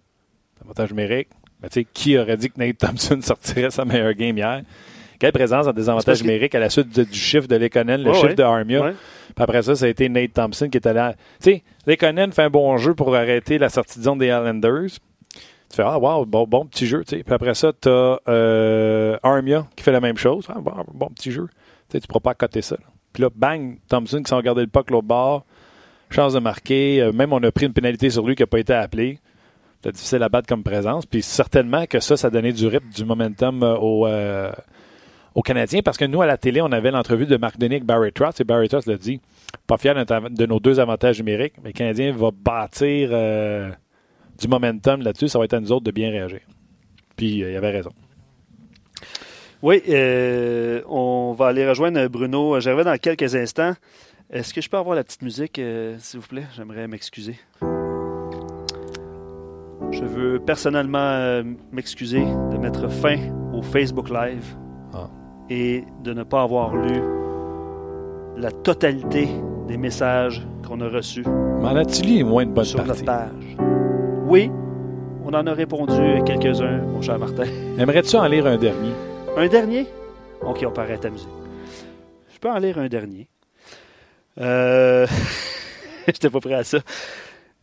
Avantage 0.61 0.89
numérique, 0.89 1.29
mais 1.63 1.69
tu 1.69 1.79
sais, 1.79 1.87
qui 1.91 2.17
aurait 2.17 2.37
dit 2.37 2.49
que 2.49 2.59
Nate 2.59 2.77
Thompson 2.77 3.19
sortirait 3.21 3.71
sa 3.71 3.85
meilleure 3.85 4.13
game 4.13 4.37
hier? 4.37 4.61
Quelle 5.17 5.31
présence 5.31 5.67
en 5.67 5.71
désavantage 5.71 6.21
numérique 6.21 6.53
à 6.53 6.59
la 6.59 6.69
suite 6.69 6.99
du 6.99 7.17
chiffre 7.17 7.47
de 7.47 7.55
Lekonen, 7.55 8.03
le 8.03 8.13
chiffre 8.13 8.33
de 8.33 8.43
Armia. 8.43 8.91
Puis 8.91 9.43
après 9.43 9.63
ça, 9.63 9.73
ça 9.73 9.85
a 9.85 9.87
été 9.87 10.09
Nate 10.09 10.33
Thompson 10.33 10.67
qui 10.69 10.77
était 10.77 10.93
là. 10.93 11.13
Tu 11.41 11.51
sais, 11.51 11.63
Lekonen 11.87 12.33
fait 12.33 12.43
un 12.43 12.49
bon 12.49 12.75
jeu 12.77 12.93
pour 12.93 13.15
arrêter 13.15 13.57
la 13.57 13.69
sortie 13.69 13.99
de 13.99 14.03
zone 14.03 14.17
des 14.17 14.27
Islanders. 14.27 14.89
Tu 15.69 15.77
fais, 15.77 15.83
ah, 15.83 15.97
wow, 15.97 16.25
bon, 16.25 16.45
bon 16.45 16.65
petit 16.65 16.85
jeu. 16.85 17.03
Puis 17.07 17.23
après 17.29 17.55
ça, 17.55 17.71
tu 17.71 17.87
as 17.87 18.19
euh, 18.27 19.17
Armia 19.23 19.65
qui 19.77 19.83
fait 19.83 19.93
la 19.93 20.01
même 20.01 20.17
chose. 20.17 20.45
Ah, 20.49 20.59
bon, 20.59 21.07
petit 21.07 21.31
jeu. 21.31 21.47
tu 21.89 21.97
ne 21.97 22.01
pourras 22.01 22.19
pas 22.19 22.33
coter 22.33 22.61
ça. 22.61 22.75
Puis 23.13 23.23
là, 23.23 23.29
bang, 23.33 23.77
Thompson 23.87 24.21
qui 24.21 24.29
s'en 24.29 24.37
regardé 24.37 24.61
le 24.61 24.67
puck 24.67 24.91
l'autre 24.91 25.07
bord. 25.07 25.45
Chance 26.09 26.33
de 26.33 26.39
marquer. 26.39 27.01
Euh, 27.01 27.11
même 27.13 27.31
on 27.31 27.41
a 27.43 27.51
pris 27.51 27.65
une 27.65 27.73
pénalité 27.73 28.09
sur 28.09 28.27
lui 28.27 28.35
qui 28.35 28.43
n'a 28.43 28.47
pas 28.47 28.59
été 28.59 28.73
appelée. 28.73 29.19
C'était 29.83 29.97
difficile 29.97 30.23
à 30.23 30.29
battre 30.29 30.47
comme 30.47 30.63
présence. 30.63 31.05
Puis 31.05 31.21
certainement 31.21 31.85
que 31.87 31.99
ça, 31.99 32.15
ça 32.15 32.29
donnait 32.29 32.53
du 32.53 32.67
rythme, 32.67 32.87
du 32.87 33.03
momentum 33.03 33.63
euh, 33.63 33.75
aux, 33.75 34.07
euh, 34.07 34.49
aux 35.35 35.41
Canadiens. 35.41 35.81
Parce 35.83 35.97
que 35.97 36.05
nous, 36.05 36.21
à 36.21 36.25
la 36.25 36.37
télé, 36.37 36.61
on 36.61 36.71
avait 36.71 36.89
l'entrevue 36.89 37.25
de 37.25 37.35
Marc 37.35 37.57
Denis 37.57 37.75
avec 37.75 37.85
Barry 37.85 38.13
Trotz. 38.13 38.39
Et 38.39 38.45
Barry 38.45 38.69
Trotz 38.69 38.85
l'a 38.85 38.95
dit. 38.95 39.19
Pas 39.67 39.75
fier 39.75 39.93
de 39.93 40.45
nos 40.45 40.61
deux 40.61 40.79
avantages 40.79 41.19
numériques. 41.19 41.55
Mais 41.61 41.71
le 41.71 41.73
Canadien 41.73 42.13
va 42.13 42.29
bâtir 42.31 43.09
euh, 43.11 43.71
du 44.39 44.47
momentum 44.47 45.01
là-dessus. 45.01 45.27
Ça 45.27 45.37
va 45.37 45.43
être 45.43 45.53
à 45.53 45.59
nous 45.59 45.73
autres 45.73 45.83
de 45.83 45.91
bien 45.91 46.11
réagir. 46.11 46.39
Puis 47.17 47.39
il 47.39 47.55
avait 47.57 47.71
raison. 47.71 47.91
Oui, 49.61 49.81
on 50.87 51.35
va 51.37 51.47
aller 51.47 51.67
rejoindre 51.67 52.07
Bruno 52.07 52.57
J'arrive 52.61 52.85
dans 52.85 52.97
quelques 52.97 53.35
instants. 53.35 53.73
Est-ce 54.31 54.53
que 54.53 54.61
je 54.61 54.69
peux 54.69 54.77
avoir 54.77 54.95
la 54.95 55.03
petite 55.03 55.23
musique, 55.23 55.59
s'il 55.97 56.19
vous 56.21 56.27
plaît? 56.27 56.45
J'aimerais 56.55 56.87
m'excuser. 56.87 57.35
Je 59.91 60.05
veux 60.05 60.39
personnellement 60.39 60.97
euh, 60.99 61.43
m'excuser 61.71 62.23
de 62.51 62.57
mettre 62.57 62.89
fin 62.89 63.17
au 63.53 63.61
Facebook 63.61 64.09
Live 64.09 64.55
ah. 64.93 65.09
et 65.49 65.83
de 66.03 66.13
ne 66.13 66.23
pas 66.23 66.41
avoir 66.41 66.75
lu 66.75 67.01
la 68.37 68.51
totalité 68.51 69.27
des 69.67 69.77
messages 69.77 70.45
qu'on 70.67 70.81
a 70.81 70.89
reçus. 70.89 71.25
As-tu 71.63 72.01
lu 72.03 72.23
moins 72.23 72.45
de 72.45 72.51
bonne 72.51 72.65
sur 72.65 72.83
notre 72.85 73.05
page? 73.05 73.57
Oui, 74.27 74.49
on 75.25 75.33
en 75.33 75.45
a 75.47 75.53
répondu 75.53 76.21
quelques-uns, 76.25 76.79
mon 76.79 77.01
cher 77.01 77.19
Martin. 77.19 77.45
Aimerais-tu 77.77 78.15
en 78.15 78.27
lire 78.27 78.47
un 78.47 78.57
dernier? 78.57 78.91
Un 79.37 79.47
dernier? 79.47 79.87
Ok, 80.41 80.65
on 80.65 80.81
la 80.81 81.09
musique. 81.09 81.27
Je 82.33 82.39
peux 82.39 82.49
en 82.49 82.57
lire 82.57 82.77
un 82.77 82.87
dernier. 82.87 83.27
Euh... 84.39 85.07
J'étais 86.07 86.29
pas 86.29 86.39
prêt 86.39 86.55
à 86.55 86.63
ça. 86.63 86.79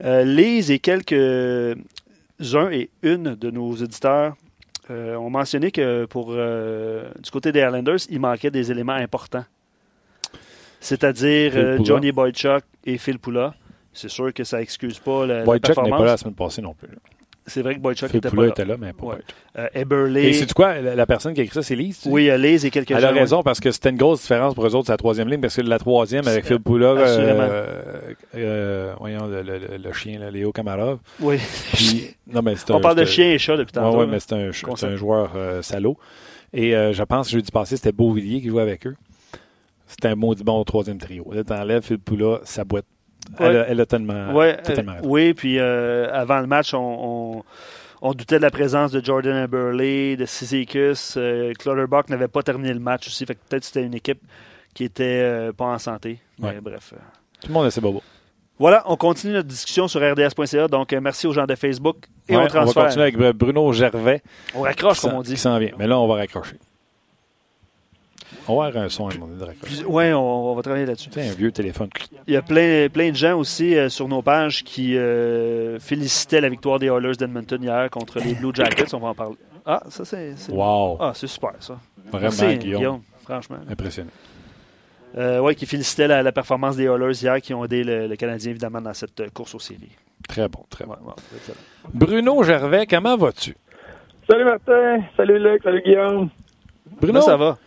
Euh, 0.02 0.24
Lise 0.24 0.70
et 0.70 0.78
quelques 0.78 1.78
un 2.40 2.70
et 2.70 2.90
une 3.02 3.34
de 3.34 3.50
nos 3.50 3.74
éditeurs 3.76 4.36
euh, 4.90 5.14
ont 5.16 5.30
mentionné 5.30 5.70
que 5.70 6.06
pour 6.06 6.28
euh, 6.30 7.10
du 7.22 7.30
côté 7.30 7.52
des 7.52 7.60
Islanders, 7.60 7.98
il 8.08 8.20
manquait 8.20 8.50
des 8.50 8.70
éléments 8.70 8.94
importants. 8.94 9.44
C'est-à-dire 10.80 11.52
euh, 11.54 11.78
Johnny 11.84 12.10
Boychuk 12.10 12.64
et 12.84 12.98
Phil 12.98 13.18
Poula. 13.18 13.54
C'est 13.92 14.08
sûr 14.08 14.32
que 14.32 14.44
ça 14.44 14.62
excuse 14.62 14.98
pas 14.98 15.26
la, 15.26 15.44
Boychuk 15.44 15.76
n'est 15.76 15.90
pas 15.90 15.98
là 15.98 16.04
la 16.04 16.16
semaine 16.16 16.34
passée 16.34 16.62
non 16.62 16.74
plus. 16.74 16.88
C'est 17.50 17.62
vrai 17.62 17.74
que 17.74 17.80
Boychuk 17.80 18.14
était 18.14 18.30
pas 18.30 18.42
là. 18.42 18.48
était 18.48 18.64
là, 18.64 18.76
mais 18.78 18.92
pas 18.92 19.18
euh, 19.58 19.68
Eberle. 19.74 20.16
Et 20.16 20.32
c'est 20.32 20.52
quoi, 20.52 20.80
la, 20.80 21.06
personne 21.06 21.34
qui 21.34 21.40
a 21.40 21.44
écrit 21.44 21.54
ça, 21.54 21.62
c'est 21.62 21.76
Lise? 21.76 22.02
Oui, 22.06 22.30
Lise 22.38 22.64
et 22.64 22.70
quelques 22.70 22.92
Elle 22.92 23.04
a 23.04 23.10
raison, 23.10 23.42
parce 23.42 23.60
que 23.60 23.70
c'était 23.70 23.90
une 23.90 23.96
grosse 23.96 24.22
différence 24.22 24.54
pour 24.54 24.66
eux 24.66 24.74
autres, 24.74 24.90
la 24.90 24.96
troisième 24.96 25.28
ligne, 25.28 25.40
parce 25.40 25.56
que 25.56 25.62
la 25.62 25.78
troisième, 25.78 26.26
avec 26.26 26.46
Phil 26.46 26.60
Poula, 26.60 26.88
euh, 26.88 28.14
euh, 28.36 28.94
voyons, 28.98 29.26
le, 29.26 29.42
le, 29.42 29.58
le, 29.76 29.92
chien, 29.92 30.18
là, 30.18 30.30
Léo 30.30 30.52
Kamarov. 30.52 30.98
Oui. 31.20 31.36
Puis, 31.72 32.14
non, 32.32 32.42
mais 32.42 32.54
On 32.70 32.80
parle 32.80 32.96
de 32.96 33.04
chien 33.04 33.32
et 33.32 33.38
chat 33.38 33.56
depuis 33.56 33.72
tantôt. 33.72 33.98
Oui, 33.98 34.04
ouais, 34.04 34.10
mais 34.10 34.20
c'est 34.20 34.32
un, 34.32 34.50
un, 34.88 34.96
joueur 34.96 35.32
euh, 35.36 35.62
salaud. 35.62 35.96
Et 36.52 36.74
euh, 36.74 36.92
je 36.92 37.02
pense, 37.02 37.30
jeudi 37.30 37.50
passé, 37.50 37.76
c'était 37.76 37.92
Beauvillier 37.92 38.40
qui 38.40 38.48
jouait 38.48 38.62
avec 38.62 38.86
eux. 38.86 38.96
C'était 39.86 40.08
un 40.08 40.14
maudit 40.14 40.44
bon 40.44 40.62
troisième 40.64 40.98
trio. 40.98 41.30
Là, 41.32 41.42
t'enlèves 41.42 41.82
Phil 41.82 41.98
Poula, 41.98 42.40
sa 42.44 42.64
boîte. 42.64 42.86
Elle, 43.38 43.66
elle, 43.68 43.80
a 43.80 43.86
tellement, 43.86 44.32
ouais, 44.32 44.56
tellement 44.62 44.96
Oui, 45.02 45.34
puis 45.34 45.58
avant 45.58 46.40
le 46.40 46.46
match, 46.46 46.74
on 46.74 47.44
on 48.02 48.12
doutait 48.12 48.36
de 48.36 48.42
la 48.42 48.50
présence 48.50 48.92
de 48.92 49.04
Jordan 49.04 49.44
Eberle, 49.44 50.16
de 50.16 50.24
Sizikus. 50.24 51.14
Euh, 51.16 51.52
Clutterbuck 51.58 52.08
n'avait 52.08 52.28
pas 52.28 52.42
terminé 52.42 52.72
le 52.72 52.80
match 52.80 53.06
aussi. 53.06 53.26
Fait 53.26 53.34
que 53.34 53.40
peut-être 53.48 53.64
c'était 53.64 53.82
une 53.82 53.94
équipe 53.94 54.20
qui 54.74 54.84
était 54.84 55.20
euh, 55.22 55.52
pas 55.52 55.66
en 55.66 55.78
santé. 55.78 56.18
Mais 56.38 56.60
bref. 56.60 56.94
Euh. 56.94 56.98
Tout 57.42 57.48
le 57.48 57.54
monde 57.54 57.66
est 57.66 57.80
beau. 57.80 58.02
Voilà, 58.58 58.82
on 58.86 58.96
continue 58.96 59.32
notre 59.32 59.48
discussion 59.48 59.88
sur 59.88 60.00
rds.ca. 60.00 60.68
Donc, 60.68 60.92
merci 60.92 61.26
aux 61.26 61.32
gens 61.32 61.46
de 61.46 61.54
Facebook. 61.54 61.96
Et 62.28 62.36
on 62.36 62.46
transfère. 62.46 62.62
On 62.62 62.66
va 62.66 62.86
continuer 62.86 63.04
avec 63.04 63.36
Bruno 63.36 63.72
Gervais. 63.72 64.22
On 64.54 64.62
raccroche, 64.62 65.00
comme 65.00 65.14
on 65.14 65.22
dit. 65.22 65.32
Qui 65.32 65.40
s'en 65.40 65.58
vient. 65.58 65.72
Mais 65.78 65.86
là, 65.86 65.98
on 65.98 66.06
va 66.06 66.16
raccrocher. 66.16 66.56
On 68.48 68.58
va 68.58 68.66
avoir 68.66 68.84
un 68.84 68.88
son 68.88 69.08
à 69.08 69.12
Oui, 69.86 70.12
on, 70.12 70.54
va 70.54 70.62
travailler 70.62 70.86
là-dessus. 70.86 71.10
C'est 71.12 71.28
un 71.28 71.32
vieux 71.32 71.52
téléphone. 71.52 71.88
Il 72.26 72.34
y 72.34 72.36
a 72.36 72.42
plein, 72.42 72.88
plein 72.88 73.10
de 73.10 73.16
gens 73.16 73.38
aussi 73.38 73.76
euh, 73.76 73.88
sur 73.88 74.08
nos 74.08 74.22
pages 74.22 74.64
qui 74.64 74.96
euh, 74.96 75.78
félicitaient 75.78 76.40
la 76.40 76.48
victoire 76.48 76.78
des 76.78 76.86
Oilers 76.86 77.16
d'Edmonton 77.16 77.62
hier 77.62 77.88
contre 77.90 78.18
les 78.20 78.34
Blue 78.34 78.52
Jackets. 78.54 78.94
On 78.94 78.98
va 78.98 79.08
en 79.08 79.14
parler. 79.14 79.36
Ah, 79.66 79.82
ça, 79.88 80.04
c'est. 80.04 80.34
Wow. 80.48 80.96
Ah, 81.00 81.12
c'est 81.14 81.26
super, 81.26 81.52
ça. 81.60 81.78
Vraiment, 82.10 82.54
Guillaume. 82.54 83.02
Franchement. 83.22 83.58
Impressionnant. 83.70 84.10
Euh, 85.16 85.40
oui, 85.40 85.56
qui 85.56 85.66
félicitait 85.66 86.06
la, 86.06 86.32
performance 86.32 86.76
des 86.76 86.84
Oilers 86.84 87.20
hier, 87.20 87.40
qui 87.40 87.52
ont 87.52 87.64
aidé 87.64 87.82
le, 87.84 88.14
Canadien, 88.16 88.50
évidemment, 88.50 88.80
dans 88.80 88.94
cette 88.94 89.32
course 89.32 89.54
aux 89.54 89.58
séries. 89.58 89.96
Très 90.28 90.48
bon, 90.48 90.64
très 90.68 90.84
bon. 90.84 90.96
Bruno 91.92 92.42
Gervais, 92.42 92.86
comment 92.86 93.16
vas-tu? 93.16 93.56
Salut 94.28 94.44
Martin, 94.44 95.02
salut 95.16 95.40
Luc, 95.40 95.62
salut 95.64 95.82
Guillaume. 95.82 96.30
Bruno, 97.00 97.20
ça 97.20 97.36
va? 97.36 97.58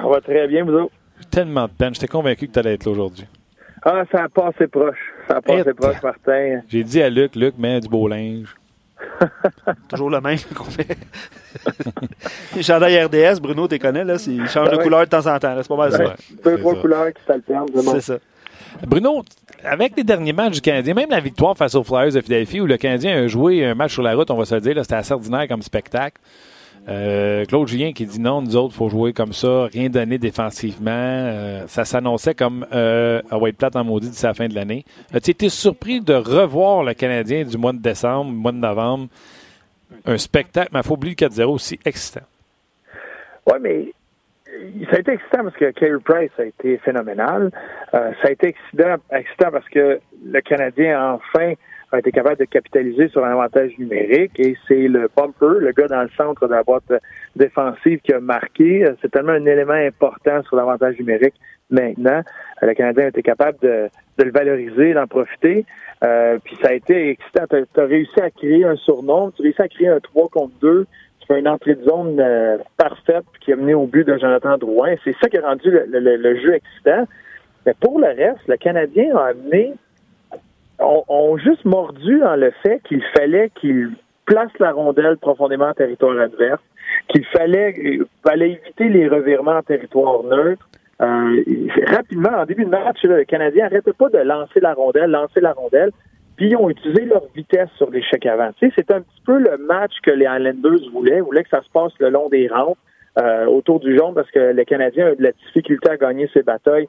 Ça 0.00 0.06
va 0.08 0.20
très 0.20 0.46
bien, 0.46 0.64
vous 0.64 0.72
autres? 0.72 0.92
Tellement 1.30 1.64
de 1.64 1.72
peine. 1.72 1.94
J'étais 1.94 2.08
convaincu 2.08 2.46
que 2.46 2.52
tu 2.52 2.58
allais 2.58 2.74
être 2.74 2.84
là 2.84 2.92
aujourd'hui. 2.92 3.26
Ah, 3.82 4.02
ça 4.10 4.24
a 4.24 4.28
passé 4.28 4.66
proche. 4.66 4.98
Ça 5.26 5.36
a 5.36 5.40
passé 5.40 5.74
proche, 5.74 6.02
Martin. 6.02 6.60
J'ai 6.68 6.84
dit 6.84 7.02
à 7.02 7.10
Luc, 7.10 7.34
Luc, 7.34 7.58
mets 7.58 7.80
du 7.80 7.88
beau 7.88 8.06
linge. 8.08 8.54
Toujours 9.88 10.10
le 10.10 10.20
même 10.20 10.38
qu'on 10.54 10.64
fait. 10.64 10.96
chandail 12.62 13.04
RDS, 13.04 13.40
Bruno, 13.40 13.68
tu 13.68 13.78
connais, 13.78 14.04
là. 14.04 14.16
Il 14.26 14.46
change 14.48 14.70
de 14.70 14.76
couleur 14.76 15.00
de 15.00 15.06
temps 15.06 15.26
en 15.26 15.38
temps. 15.38 15.54
C'est 15.56 15.68
pas 15.68 15.76
mal 15.76 15.92
ça. 15.92 16.14
Deux, 16.44 16.58
trois 16.58 16.74
couleurs 16.80 17.12
qui 17.12 17.22
s'alternent. 17.26 17.66
C'est 17.74 18.00
ça. 18.00 18.18
Bruno, 18.86 19.24
avec 19.64 19.96
les 19.96 20.04
derniers 20.04 20.32
matchs 20.32 20.54
du 20.54 20.60
Canadien, 20.60 20.94
même 20.94 21.10
la 21.10 21.20
victoire 21.20 21.56
face 21.56 21.74
aux 21.74 21.82
Flyers 21.82 22.12
de 22.12 22.20
Philadelphie, 22.20 22.60
où 22.60 22.66
le 22.66 22.76
Canadien 22.76 23.24
a 23.24 23.26
joué 23.26 23.64
un 23.64 23.74
match 23.74 23.94
sur 23.94 24.02
la 24.02 24.14
route, 24.14 24.30
on 24.30 24.36
va 24.36 24.44
se 24.44 24.54
le 24.54 24.60
dire, 24.60 24.76
c'était 24.82 24.94
assez 24.94 25.12
ordinaire 25.12 25.48
comme 25.48 25.62
spectacle. 25.62 26.20
Euh, 26.88 27.44
Claude 27.44 27.68
Julien 27.68 27.92
qui 27.92 28.06
dit 28.06 28.20
non, 28.20 28.40
nous 28.40 28.56
autres, 28.56 28.74
faut 28.74 28.88
jouer 28.88 29.12
comme 29.12 29.32
ça, 29.32 29.66
rien 29.66 29.90
donner 29.90 30.16
défensivement. 30.16 30.90
Euh, 30.90 31.66
ça 31.66 31.84
s'annonçait 31.84 32.34
comme 32.34 32.66
euh, 32.72 33.20
à 33.30 33.36
White 33.36 33.58
Plate 33.58 33.76
en 33.76 33.84
maudit 33.84 34.08
d'ici 34.08 34.24
la 34.24 34.32
fin 34.32 34.48
de 34.48 34.54
l'année. 34.54 34.84
As-tu 35.12 35.30
été 35.32 35.48
surpris 35.50 36.00
de 36.00 36.14
revoir 36.14 36.82
le 36.84 36.94
Canadien 36.94 37.44
du 37.44 37.58
mois 37.58 37.72
de 37.72 37.78
décembre, 37.78 38.32
mois 38.32 38.52
de 38.52 38.56
novembre, 38.56 39.08
un 40.06 40.16
spectacle, 40.16 40.70
mais 40.72 40.80
il 40.80 40.86
faut 40.86 40.94
oublier 40.94 41.14
le 41.20 41.26
4-0 41.26 41.44
aussi 41.46 41.78
excitant? 41.84 42.24
Oui, 43.46 43.58
mais 43.60 43.92
ça 44.90 44.96
a 44.96 45.00
été 45.00 45.12
excitant 45.12 45.44
parce 45.44 45.56
que 45.56 45.70
Carey 45.72 46.00
Price 46.02 46.30
a 46.38 46.44
été 46.44 46.78
phénoménal. 46.78 47.50
ça 47.92 48.12
a 48.24 48.30
été 48.30 48.48
excitant, 48.48 48.96
excitant 49.12 49.50
parce 49.50 49.68
que 49.68 50.00
le 50.24 50.40
Canadien, 50.40 51.12
enfin, 51.12 51.52
a 51.90 51.98
été 51.98 52.12
capable 52.12 52.36
de 52.36 52.44
capitaliser 52.44 53.08
sur 53.08 53.24
un 53.24 53.32
avantage 53.32 53.72
numérique 53.78 54.32
et 54.38 54.56
c'est 54.66 54.88
le 54.88 55.08
bumper, 55.16 55.60
le 55.60 55.72
gars 55.72 55.88
dans 55.88 56.02
le 56.02 56.10
centre 56.16 56.46
de 56.46 56.52
la 56.52 56.62
boîte 56.62 56.92
défensive 57.34 58.00
qui 58.00 58.12
a 58.12 58.20
marqué. 58.20 58.84
C'est 59.00 59.10
tellement 59.10 59.32
un 59.32 59.46
élément 59.46 59.72
important 59.72 60.42
sur 60.42 60.56
l'avantage 60.56 60.98
numérique 60.98 61.34
maintenant. 61.70 62.22
Le 62.60 62.74
Canadien 62.74 63.06
a 63.06 63.08
été 63.08 63.22
capable 63.22 63.58
de, 63.60 63.88
le 64.18 64.30
valoriser, 64.30 64.92
d'en 64.92 65.06
profiter. 65.06 65.64
Euh, 66.04 66.38
puis 66.44 66.56
ça 66.62 66.68
a 66.68 66.72
été 66.74 67.10
excitant. 67.10 67.44
Tu 67.48 67.80
as, 67.80 67.84
réussi 67.84 68.20
à 68.20 68.30
créer 68.30 68.64
un 68.64 68.76
surnom, 68.76 69.30
tu 69.30 69.42
as 69.42 69.44
réussi 69.44 69.62
à 69.62 69.68
créer 69.68 69.88
un 69.88 70.00
3 70.00 70.28
contre 70.28 70.54
2. 70.60 70.86
Tu 71.20 71.26
fais 71.26 71.40
une 71.40 71.48
entrée 71.48 71.74
de 71.74 71.84
zone 71.84 72.20
euh, 72.20 72.58
parfaite 72.76 73.24
qui 73.40 73.52
a 73.52 73.56
mené 73.56 73.74
au 73.74 73.86
but 73.86 74.06
de 74.06 74.18
Jonathan 74.18 74.58
Drouin. 74.58 74.94
C'est 75.04 75.16
ça 75.22 75.28
qui 75.28 75.38
a 75.38 75.42
rendu 75.42 75.70
le, 75.70 75.86
le 75.86 76.40
jeu 76.40 76.54
excitant. 76.54 77.06
Mais 77.64 77.74
pour 77.80 77.98
le 77.98 78.08
reste, 78.08 78.46
le 78.46 78.56
Canadien 78.56 79.16
a 79.16 79.28
amené 79.28 79.74
ont, 80.80 81.36
juste 81.38 81.64
mordu 81.64 82.18
dans 82.20 82.36
le 82.36 82.52
fait 82.62 82.80
qu'il 82.84 83.02
fallait 83.16 83.50
qu'il 83.60 83.92
place 84.26 84.50
la 84.58 84.72
rondelle 84.72 85.16
profondément 85.16 85.68
en 85.68 85.74
territoire 85.74 86.18
adverse, 86.18 86.60
qu'il 87.08 87.24
fallait, 87.26 88.00
fallait 88.26 88.52
éviter 88.52 88.88
les 88.88 89.08
revirements 89.08 89.56
en 89.56 89.62
territoire 89.62 90.22
neutre. 90.24 90.68
Euh, 91.00 91.42
rapidement, 91.86 92.30
en 92.36 92.44
début 92.44 92.64
de 92.64 92.70
match, 92.70 93.02
le 93.04 93.24
Canadien 93.24 93.64
n'arrêtait 93.64 93.92
pas 93.92 94.08
de 94.08 94.18
lancer 94.18 94.60
la 94.60 94.74
rondelle, 94.74 95.10
lancer 95.10 95.40
la 95.40 95.52
rondelle, 95.52 95.90
puis 96.36 96.50
ils 96.50 96.56
ont 96.56 96.70
utilisé 96.70 97.04
leur 97.04 97.22
vitesse 97.34 97.68
sur 97.76 97.90
chèques 98.10 98.26
avant. 98.26 98.50
Tu 98.60 98.72
c'est 98.74 98.90
un 98.90 99.00
petit 99.00 99.22
peu 99.24 99.38
le 99.38 99.58
match 99.58 99.92
que 100.02 100.10
les 100.10 100.26
Highlanders 100.26 100.90
voulaient, 100.92 101.20
voulaient 101.20 101.44
que 101.44 101.50
ça 101.50 101.62
se 101.62 101.70
passe 101.70 101.92
le 101.98 102.10
long 102.10 102.28
des 102.28 102.48
rampes 102.48 102.78
euh, 103.18 103.46
autour 103.46 103.80
du 103.80 103.96
jaune 103.96 104.14
parce 104.14 104.30
que 104.30 104.52
les 104.52 104.64
Canadiens 104.64 105.10
ont 105.10 105.16
de 105.16 105.22
la 105.22 105.32
difficulté 105.32 105.90
à 105.90 105.96
gagner 105.96 106.28
ces 106.32 106.42
batailles 106.42 106.88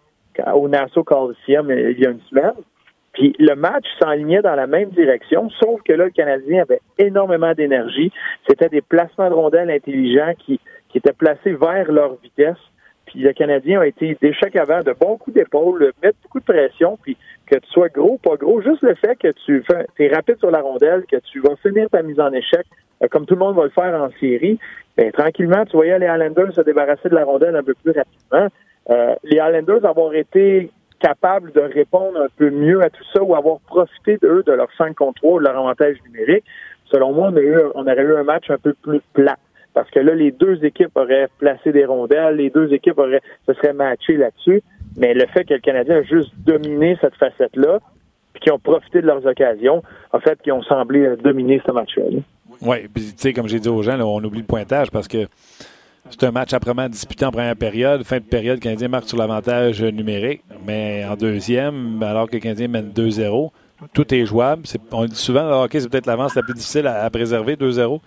au 0.54 0.68
Nassau 0.68 1.04
Coliseum 1.04 1.70
euh, 1.72 1.92
il 1.92 2.00
y 2.00 2.06
a 2.06 2.12
une 2.12 2.22
semaine. 2.30 2.54
Puis 3.14 3.36
le 3.40 3.56
match 3.56 3.86
s'enlignait 4.02 4.42
dans 4.42 4.56
la 4.56 4.68
même 4.68 4.90
direction, 4.90 5.50
sauf 5.50 5.82
que 5.84 5.94
là, 5.94 6.06
le 6.06 6.12
Canadien 6.12 6.62
avait 6.62 6.82
énormément 6.98 7.54
d'énergie. 7.54 8.12
C'était 8.48 8.70
des 8.70 8.82
placements 8.82 9.30
de 9.30 9.34
rondelles 9.34 9.72
intelligents 9.72 10.34
qui, 10.38 10.60
qui 10.90 10.98
étaient 11.00 11.14
placés 11.14 11.54
vers 11.54 11.92
leur 11.92 12.16
vitesse. 12.22 12.58
Puis 13.06 13.22
le 13.22 13.34
Canadien 13.34 13.82
a 13.82 13.88
été 13.88 14.16
d'échec 14.22 14.56
avant, 14.56 14.82
de 14.82 14.94
bons 14.94 15.18
coups 15.18 15.36
d'épaule, 15.36 15.92
mettre 16.04 16.18
beaucoup 16.22 16.40
de 16.40 16.46
pression, 16.46 16.98
puis 17.02 17.18
que 17.48 17.56
tu 17.56 17.70
sois 17.72 17.90
gros, 17.90 18.20
pas 18.20 18.36
gros, 18.36 18.62
juste 18.62 18.84
le 18.84 18.94
fait 18.94 19.16
que 19.16 19.32
tu 19.46 19.64
es 19.98 20.14
rapide 20.14 20.38
sur 20.38 20.52
la 20.52 20.62
rondelle, 20.62 21.06
que 21.10 21.18
tu 21.32 21.40
vas 21.40 21.56
finir 21.56 21.90
ta 21.90 22.04
mise 22.04 22.20
en 22.20 22.32
échec, 22.32 22.68
euh, 23.02 23.08
comme 23.08 23.26
tout 23.26 23.34
le 23.34 23.40
monde 23.40 23.56
va 23.56 23.64
le 23.64 23.70
faire 23.70 24.00
en 24.00 24.10
série, 24.20 24.60
bien, 24.96 25.10
tranquillement, 25.10 25.66
tu 25.66 25.76
voyais 25.76 25.98
les 25.98 26.06
Highlanders 26.06 26.54
se 26.54 26.62
débarrasser 26.62 27.10
de 27.10 27.16
la 27.16 27.26
rondelle 27.26 27.56
un 27.56 27.64
peu 27.64 27.74
plus 27.74 27.94
rapidement. 27.94 28.48
Euh, 28.92 29.16
les 29.24 29.40
Highlanders 29.40 29.86
avoir 29.86 30.14
été 30.14 30.70
capables 31.00 31.52
de 31.52 31.62
répondre 31.62 32.20
un 32.20 32.28
peu 32.38 32.50
mieux 32.50 32.82
à 32.84 32.90
tout 32.90 33.04
ça 33.14 33.24
ou 33.24 33.36
avoir 33.36 33.60
profité 33.62 34.18
d'eux, 34.18 34.44
de 34.46 34.52
leur 34.52 34.70
5 34.78 34.96
contre 34.96 35.22
3, 35.22 35.40
de 35.40 35.46
leur 35.46 35.58
avantage 35.58 35.98
numérique, 36.06 36.44
selon 36.92 37.14
moi, 37.14 37.32
on, 37.76 37.82
aurait 37.82 38.02
eu 38.02 38.16
un 38.16 38.24
match 38.24 38.50
un 38.50 38.58
peu 38.58 38.74
plus 38.74 39.02
plat. 39.14 39.38
Parce 39.74 39.90
que 39.92 40.00
là, 40.00 40.16
les 40.16 40.32
deux 40.32 40.64
équipes 40.66 40.96
auraient 40.96 41.28
placé 41.38 41.72
des 41.72 41.86
rondelles, 41.86 42.36
les 42.36 42.50
deux 42.50 42.74
équipes 42.74 42.98
auraient 42.98 43.22
se 43.48 43.54
seraient 43.54 43.74
matchées 43.74 44.18
là-dessus. 44.18 44.62
Mais 44.98 45.14
le 45.14 45.26
fait 45.28 45.46
que 45.46 45.54
le 45.54 45.60
Canadien 45.60 45.98
a 45.98 46.04
juste 46.04 46.32
dominé 46.40 46.98
cette 47.00 47.16
facette-là, 47.16 47.80
puis 48.34 48.42
qu'ils 48.42 48.54
ont 48.54 48.60
profité 48.60 49.02
de 49.02 49.08
leurs 49.08 49.26
occasions, 49.26 49.84
en 50.12 50.20
fait, 50.20 50.42
qu'ils 50.42 50.54
ont 50.54 50.64
semblé 50.64 51.16
dominer 51.24 51.62
ce 51.66 51.72
match-là. 51.72 52.06
Oui, 52.62 52.88
puis 52.94 53.04
tu 53.04 53.14
sais, 53.18 53.34
comme 53.34 53.48
j'ai 53.48 53.60
dit 53.60 53.70
aux 53.70 53.82
gens, 53.84 54.00
on 54.02 54.24
oublie 54.24 54.40
le 54.40 54.46
pointage 54.46 54.92
parce 54.92 55.08
que 55.08 55.28
c'est 56.10 56.24
un 56.24 56.32
match 56.32 56.54
après 56.54 56.74
disputé 56.90 57.26
en 57.26 57.32
première 57.32 57.56
période. 57.56 58.04
Fin 58.04 58.18
de 58.18 58.24
période, 58.24 58.58
le 58.58 58.62
Canadien 58.62 58.88
marque 58.88 59.08
sur 59.08 59.18
l'avantage 59.18 59.82
numérique. 59.84 60.42
Mais 60.66 61.06
en 61.06 61.16
deuxième, 61.16 62.02
alors 62.02 62.28
que 62.28 62.36
le 62.36 62.40
Canadien 62.40 62.68
mène 62.68 62.92
2-0, 62.92 63.52
tout 63.94 64.14
est 64.14 64.26
jouable. 64.26 64.64
on 64.92 65.06
dit 65.06 65.16
souvent, 65.16 65.48
le 65.48 65.54
hockey, 65.54 65.80
c'est 65.80 65.90
peut-être 65.90 66.08
l'avance 66.08 66.36
la 66.36 66.42
plus 66.42 66.54
difficile 66.54 66.88
à, 66.88 67.10
préserver, 67.10 67.56
2-0. 67.56 68.00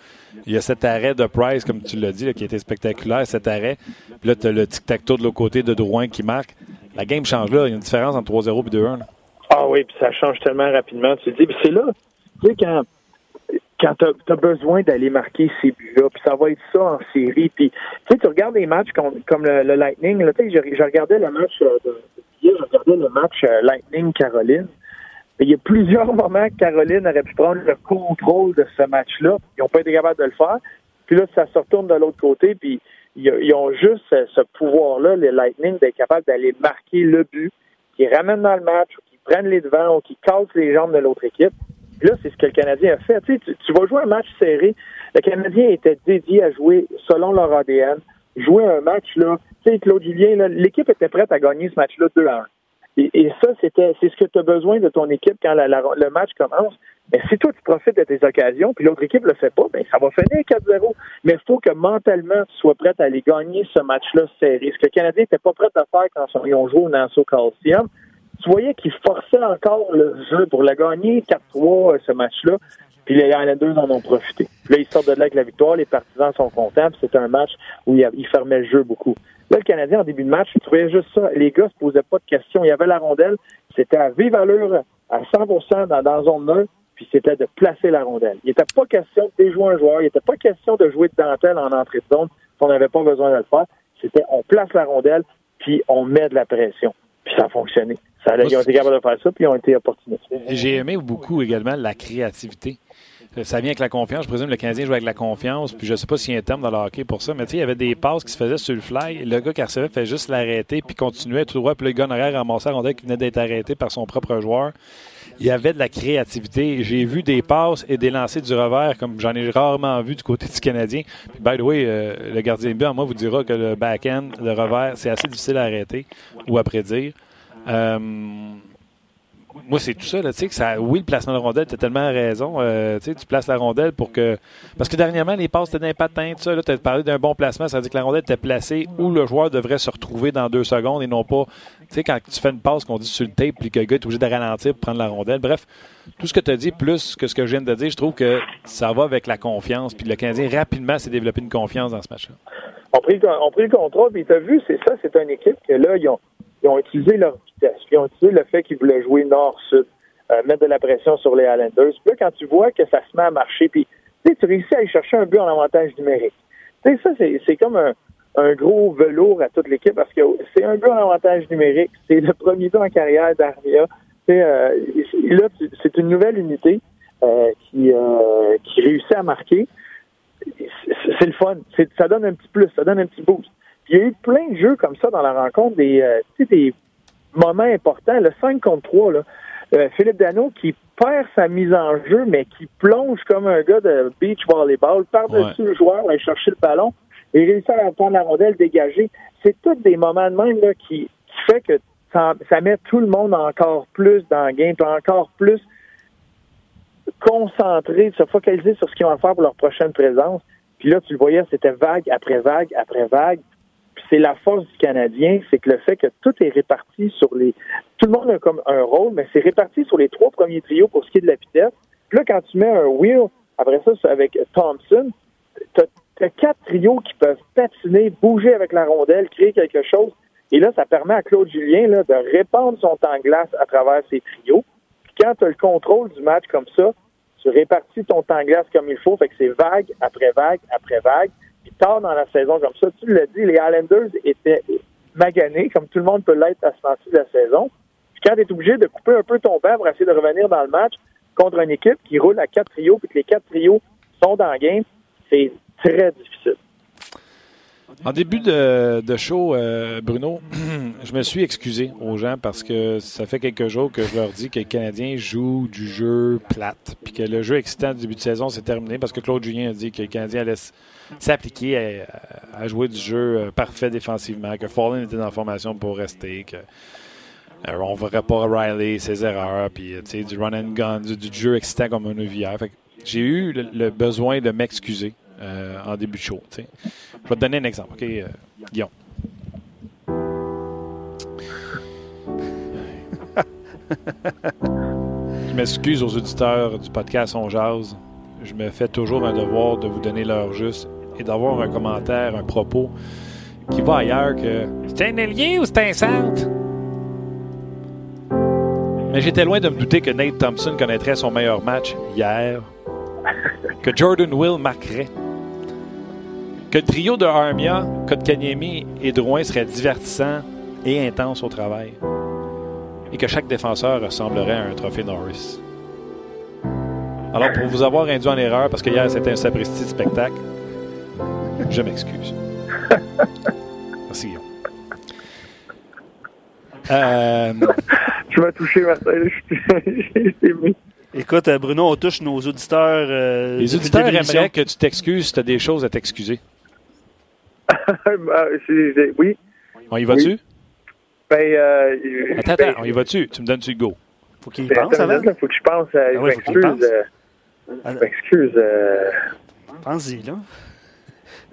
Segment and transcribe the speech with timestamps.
[0.47, 3.47] Il y a cet arrêt de Price, comme tu l'as dit, qui était spectaculaire, cet
[3.47, 3.77] arrêt.
[4.21, 6.55] Puis là, tu as le tic-tac-toe de l'autre côté de Drouin qui marque.
[6.97, 7.67] La game change là.
[7.67, 8.99] Il y a une différence entre 3-0 et 2-1.
[9.51, 11.17] Ah oui, puis ça change tellement rapidement.
[11.17, 11.85] Tu dis, c'est là,
[12.43, 12.83] tu sais, quand
[13.83, 17.49] quand tu as, besoin d'aller marquer ces buts-là, puis ça va être ça en série.
[17.49, 17.77] Puis, tu
[18.11, 21.79] sais, tu regardes des matchs comme, le, Lightning, là, sais, je, regardais le match euh,
[21.85, 22.01] de,
[22.43, 24.69] je regardais le match euh, Lightning-Caroline.
[25.41, 29.37] Il y a plusieurs moments que Caroline aurait pu prendre le contrôle de ce match-là.
[29.59, 30.59] Ils n'ont pas été capables de le faire.
[31.07, 32.81] Puis là, ça se retourne de l'autre côté, puis
[33.17, 37.53] ils, ont juste ce, pouvoir-là, les Lightning, d'être capables d'aller marquer le but,
[37.97, 40.99] qui ramènent dans le match, qui prennent les devants, ou qui cassent les jambes de
[40.99, 41.53] l'autre équipe
[42.03, 43.21] là, c'est ce que le Canadien a fait.
[43.25, 44.75] Tu, vas jouer un match serré.
[45.15, 47.99] Le Canadien était dédié à jouer selon leur ADN.
[48.37, 52.09] Jouer un match, là, tu sais, Claude Julien, l'équipe était prête à gagner ce match-là
[52.17, 52.47] 2 à 1.
[52.99, 56.31] Et, ça, c'était, c'est ce que tu as besoin de ton équipe quand le match
[56.39, 56.75] commence.
[57.11, 59.85] Mais si toi, tu profites de tes occasions, puis l'autre équipe le fait pas, ben
[59.91, 60.93] ça va finir 4-0.
[61.25, 64.71] Mais il faut que mentalement, tu sois prêt à aller gagner ce match-là serré.
[64.73, 67.25] Ce que le Canadien n'était pas prêt à faire quand ils ont joué au Nassau
[67.25, 67.89] Coliseum
[68.43, 71.23] tu voyais qu'ils forçaient encore le jeu pour la gagner
[71.55, 72.59] 4-3 euh, ce match-là.
[73.05, 74.49] Puis les Islanders en ont profité.
[74.65, 77.27] Puis là, ils sortent de là avec la victoire, les partisans sont contents, c'était un
[77.27, 77.51] match
[77.87, 79.17] où ils fermaient le jeu beaucoup.
[79.51, 81.29] Là, le Canadien, en début de match, tu trouvais juste ça.
[81.35, 82.65] Les gars se posaient pas de questions.
[82.65, 83.37] Il y avait la rondelle.
[83.75, 88.05] C'était à vive allure, à 100 dans, dans zone neutre, puis c'était de placer la
[88.05, 88.39] rondelle.
[88.45, 90.01] Il n'était pas question de déjouer un joueur.
[90.01, 92.29] Il n'était pas question de jouer de dentelle en entrée de zone.
[92.61, 93.67] On n'avait pas besoin de le faire.
[94.01, 95.25] C'était on place la rondelle,
[95.59, 96.95] puis on met de la pression.
[97.25, 97.97] Puis ça a fonctionné.
[98.25, 100.23] Ça, ils ont été capables de faire ça, puis ils ont été opportunistes.
[100.49, 102.79] J'ai aimé beaucoup également la créativité.
[103.43, 104.25] Ça vient avec la confiance.
[104.25, 105.73] Je présume le Canadien joue avec la confiance.
[105.73, 107.33] Puis je sais pas s'il y a un terme dans le hockey pour ça.
[107.35, 109.25] Mais tu sais, il y avait des passes qui se faisaient sur le fly.
[109.25, 111.75] Le gars qui recevait fait juste l'arrêter puis continuait tout droit.
[111.75, 114.41] Puis le gars en arrière ramassait la rondelle qui venait d'être arrêté par son propre
[114.41, 114.73] joueur.
[115.41, 116.85] Il y avait de la créativité.
[116.85, 120.23] J'ai vu des passes et des lancers du revers comme j'en ai rarement vu du
[120.23, 121.03] côté du Canadien.
[121.33, 123.75] Puis, by the way, euh, le gardien de but, en moi, vous dira que le
[123.75, 126.07] back-end, le revers, c'est assez difficile à arrêter
[126.49, 127.15] ou à prédire.
[127.67, 127.99] Euh,
[129.69, 130.23] moi, c'est tout ça.
[130.23, 132.57] Là, que ça oui, le placement de rondelle, tu as tellement raison.
[132.59, 134.37] Euh, tu places la rondelle pour que.
[134.77, 136.61] Parce que dernièrement, les passes étaient d'un patin, tout ça.
[136.63, 137.69] Tu as parlé d'un bon placement.
[137.69, 140.49] Ça veut dire que la rondelle était placée où le joueur devrait se retrouver dans
[140.49, 141.45] deux secondes et non pas.
[141.89, 143.85] Tu sais, quand tu fais une passe qu'on dit sur le tape puis que le
[143.85, 145.41] gars est obligé de ralentir pour prendre la rondelle.
[145.41, 145.67] Bref,
[146.19, 147.97] tout ce que tu as dit, plus que ce que je viens de dire, je
[147.97, 149.95] trouve que ça va avec la confiance.
[149.95, 152.35] Puis le Canadien, rapidement, s'est développé une confiance dans ce match-là.
[152.95, 155.57] On prit, on pris le contrôle, puis tu as vu, c'est ça, c'est une équipe
[155.67, 156.21] que là, ils ont,
[156.63, 157.81] ils ont utilisé leur vitesse.
[157.91, 159.87] Ils ont utilisé le fait qu'ils voulaient jouer nord-sud,
[160.31, 161.93] euh, mettre de la pression sur les Islanders.
[162.05, 163.87] Puis là, quand tu vois que ça se met à marcher, puis
[164.25, 166.35] tu réussis à aller chercher un but en avantage numérique.
[166.85, 167.11] Tu sais, ça,
[167.47, 170.23] c'est comme un, gros velours à toute l'équipe parce que
[170.55, 171.91] c'est un but en avantage numérique.
[172.09, 173.87] C'est le premier but en carrière d'Armia.
[174.31, 174.77] Euh,
[175.25, 175.49] là,
[175.83, 176.81] c'est une nouvelle unité
[177.23, 179.67] euh, euh, qui réussit à marquer.
[181.19, 181.57] C'est le fun.
[181.99, 183.51] Ça donne un petit plus, ça donne un petit boost
[183.89, 186.73] il y a eu plein de jeux comme ça dans la rencontre, des, euh, des
[187.35, 188.19] moments importants.
[188.21, 189.21] Le 5 contre 3, là,
[189.75, 193.81] euh, Philippe Dano qui perd sa mise en jeu, mais qui plonge comme un gars
[193.81, 196.93] de beach volleyball par-dessus le joueur, aller chercher le ballon
[197.35, 199.11] et réussit à prendre la rondelle dégagée.
[199.43, 201.79] C'est tous des moments de même là, qui, qui fait que
[202.13, 205.61] ça, ça, met tout le monde encore plus dans le game, encore plus
[207.21, 210.43] concentré, se focaliser sur ce qu'ils vont faire pour leur prochaine présence.
[210.79, 213.41] Puis là, tu le voyais, c'était vague après vague après vague
[214.13, 217.55] c'est la force du Canadien, c'est que le fait que tout est réparti sur les.
[217.97, 220.87] Tout le monde a comme un rôle, mais c'est réparti sur les trois premiers trios
[220.87, 221.73] pour ce qui est de la vitesse.
[222.11, 225.11] Puis là, quand tu mets un wheel, après ça, avec Thompson,
[225.75, 225.81] tu
[226.25, 230.13] as, quatre trios qui peuvent patiner, bouger avec la rondelle, créer quelque chose.
[230.51, 234.03] Et là, ça permet à Claude Julien de répandre son temps de glace à travers
[234.11, 234.63] ses trios.
[235.05, 236.93] Puis quand tu as le contrôle du match comme ça,
[237.39, 240.61] tu répartis ton temps de glace comme il faut, fait que c'est vague après vague
[240.71, 241.31] après vague
[241.79, 242.89] tard dans la saison comme ça.
[243.01, 244.63] Tu l'as dit, les Islanders étaient
[245.15, 247.71] maganés, comme tout le monde peut l'être à ce moment de la saison.
[248.15, 250.49] Puis quand tu es obligé de couper un peu ton bain pour essayer de revenir
[250.49, 250.95] dans le match
[251.35, 253.81] contre une équipe qui roule à quatre trios, puis que les quatre trios
[254.23, 254.85] sont dans le game,
[255.31, 256.57] c'est très difficile.
[258.05, 260.41] En début de, show, euh, Bruno,
[261.05, 264.31] je me suis excusé aux gens parce que ça fait quelques jours que je leur
[264.31, 268.17] dis que les Canadiens jouent du jeu plate, puis que le jeu excitant du début
[268.17, 270.73] de saison s'est terminé parce que Claude Julien a dit que les Canadiens laissent
[271.21, 272.03] s'appliquer
[272.53, 276.45] à, jouer du jeu euh, parfait défensivement, que Fallen était dans la formation pour rester,
[276.45, 281.33] que euh, on ne verrait pas Riley, ses erreurs, puis du run and gun, du,
[281.33, 282.57] jeu excitant comme un hier.
[283.05, 286.41] J'ai eu le, besoin de m'excuser en début de show.
[286.57, 288.27] Je vais te donner un exemple, OK, euh,
[288.73, 288.89] Guillaume?
[295.49, 297.97] Je m'excuse aux auditeurs du podcast On Jazz.
[298.43, 302.35] Je me fais toujours un devoir de vous donner l'heure juste et d'avoir un commentaire,
[302.35, 302.91] un propos
[303.71, 306.49] qui va ailleurs que c'est un allié ou c'est un centre?
[309.13, 312.63] Mais j'étais loin de me douter que Nate Thompson connaîtrait son meilleur match hier,
[313.83, 315.09] que Jordan Will marquerait
[316.73, 320.41] que le trio de Armia, Kotkaniemi et Drouin serait divertissant
[320.87, 321.93] et intense au travail.
[323.13, 325.61] Et que chaque défenseur ressemblerait à un trophée Norris.
[327.35, 330.41] Alors, pour vous avoir induit en erreur, parce que hier c'était un sapristi de spectacle,
[331.69, 332.35] je m'excuse.
[334.07, 334.43] Merci, Guillaume.
[336.91, 337.53] Euh...
[338.31, 339.11] Tu m'as touché, Martin.
[341.15, 343.07] Écoute, euh, Bruno, on touche nos auditeurs.
[343.11, 346.41] Euh, Les auditeurs aimeraient que tu t'excuses si tu as des choses à t'excuser.
[348.05, 348.47] Bah,
[349.19, 349.37] oui.
[349.91, 350.39] On y va-tu?
[351.31, 351.97] Ben, euh,
[352.39, 353.29] attends, attends, on y va-tu?
[353.29, 353.95] Tu me donnes-tu le go?
[354.43, 355.23] Faut qu'il ben, pense avant.
[355.39, 355.89] faut que je pense.
[355.95, 356.93] Euh, ah ouais, je m'excuse.
[357.85, 358.53] Euh, m'excuse.
[358.57, 359.11] Euh...
[359.83, 360.35] Pense-y, là.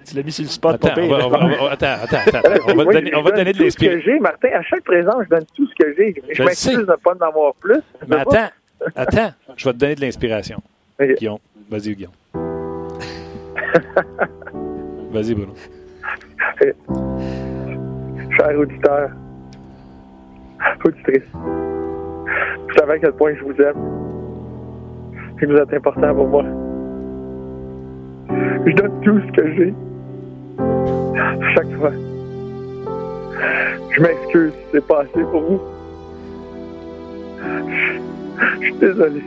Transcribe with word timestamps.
Tu 0.06 0.16
l'as 0.16 0.22
mis 0.22 0.32
sur 0.32 0.44
le 0.44 0.48
spot, 0.48 0.74
attends, 0.74 0.94
pas 0.94 1.00
on 1.00 1.08
va, 1.08 1.26
on 1.26 1.28
va, 1.28 1.72
attends, 1.72 1.86
attends, 2.02 2.16
attends. 2.26 2.40
On 2.66 2.74
va 2.74 2.84
te 2.84 2.92
donner, 2.92 3.14
on 3.14 3.22
va 3.22 3.30
donner 3.30 3.52
de 3.52 3.62
l'inspiration. 3.62 4.20
Martin, 4.20 4.48
à 4.48 4.62
chaque 4.62 4.82
présent, 4.82 5.22
je 5.22 5.28
donne 5.28 5.44
tout 5.54 5.66
ce 5.66 5.74
que 5.74 5.94
j'ai. 5.96 6.14
Je, 6.28 6.34
je 6.34 6.42
m'excuse 6.42 6.78
de 6.78 6.80
ne 6.80 6.96
pas 6.96 7.12
en 7.12 7.20
avoir 7.26 7.54
plus. 7.54 7.80
Mais 8.08 8.16
attends, 8.16 8.50
attends, 8.96 9.32
je 9.56 9.64
vais 9.64 9.72
te 9.72 9.78
donner 9.78 9.94
de 9.94 10.00
l'inspiration. 10.00 10.60
Okay. 10.98 11.14
Guillaume, 11.14 11.38
vas-y, 11.70 11.94
Guillaume. 11.94 12.12
vas-y, 15.12 15.34
Bruno. 15.34 15.54
Cher 18.36 18.58
auditeur, 18.58 19.10
auditrice, 20.84 21.22
vous 21.34 22.74
savez 22.76 22.92
à 22.92 22.98
quel 22.98 23.12
point 23.12 23.32
je 23.34 23.44
vous 23.44 23.60
aime 23.60 23.76
et 25.42 25.46
vous 25.46 25.56
êtes 25.56 25.72
important 25.74 26.14
pour 26.14 26.28
moi. 26.28 26.44
Je 28.66 28.72
donne 28.74 29.00
tout 29.02 29.20
ce 29.26 29.32
que 29.32 29.52
j'ai. 29.54 29.74
Chaque 31.54 31.72
fois. 31.78 31.92
Je 33.90 34.00
m'excuse 34.02 34.52
si 34.52 34.64
c'est 34.72 34.86
pas 34.86 35.00
assez 35.02 35.22
pour 35.30 35.40
vous. 35.40 35.60
Je 38.60 38.66
suis 38.66 38.74
désolé. 38.74 39.22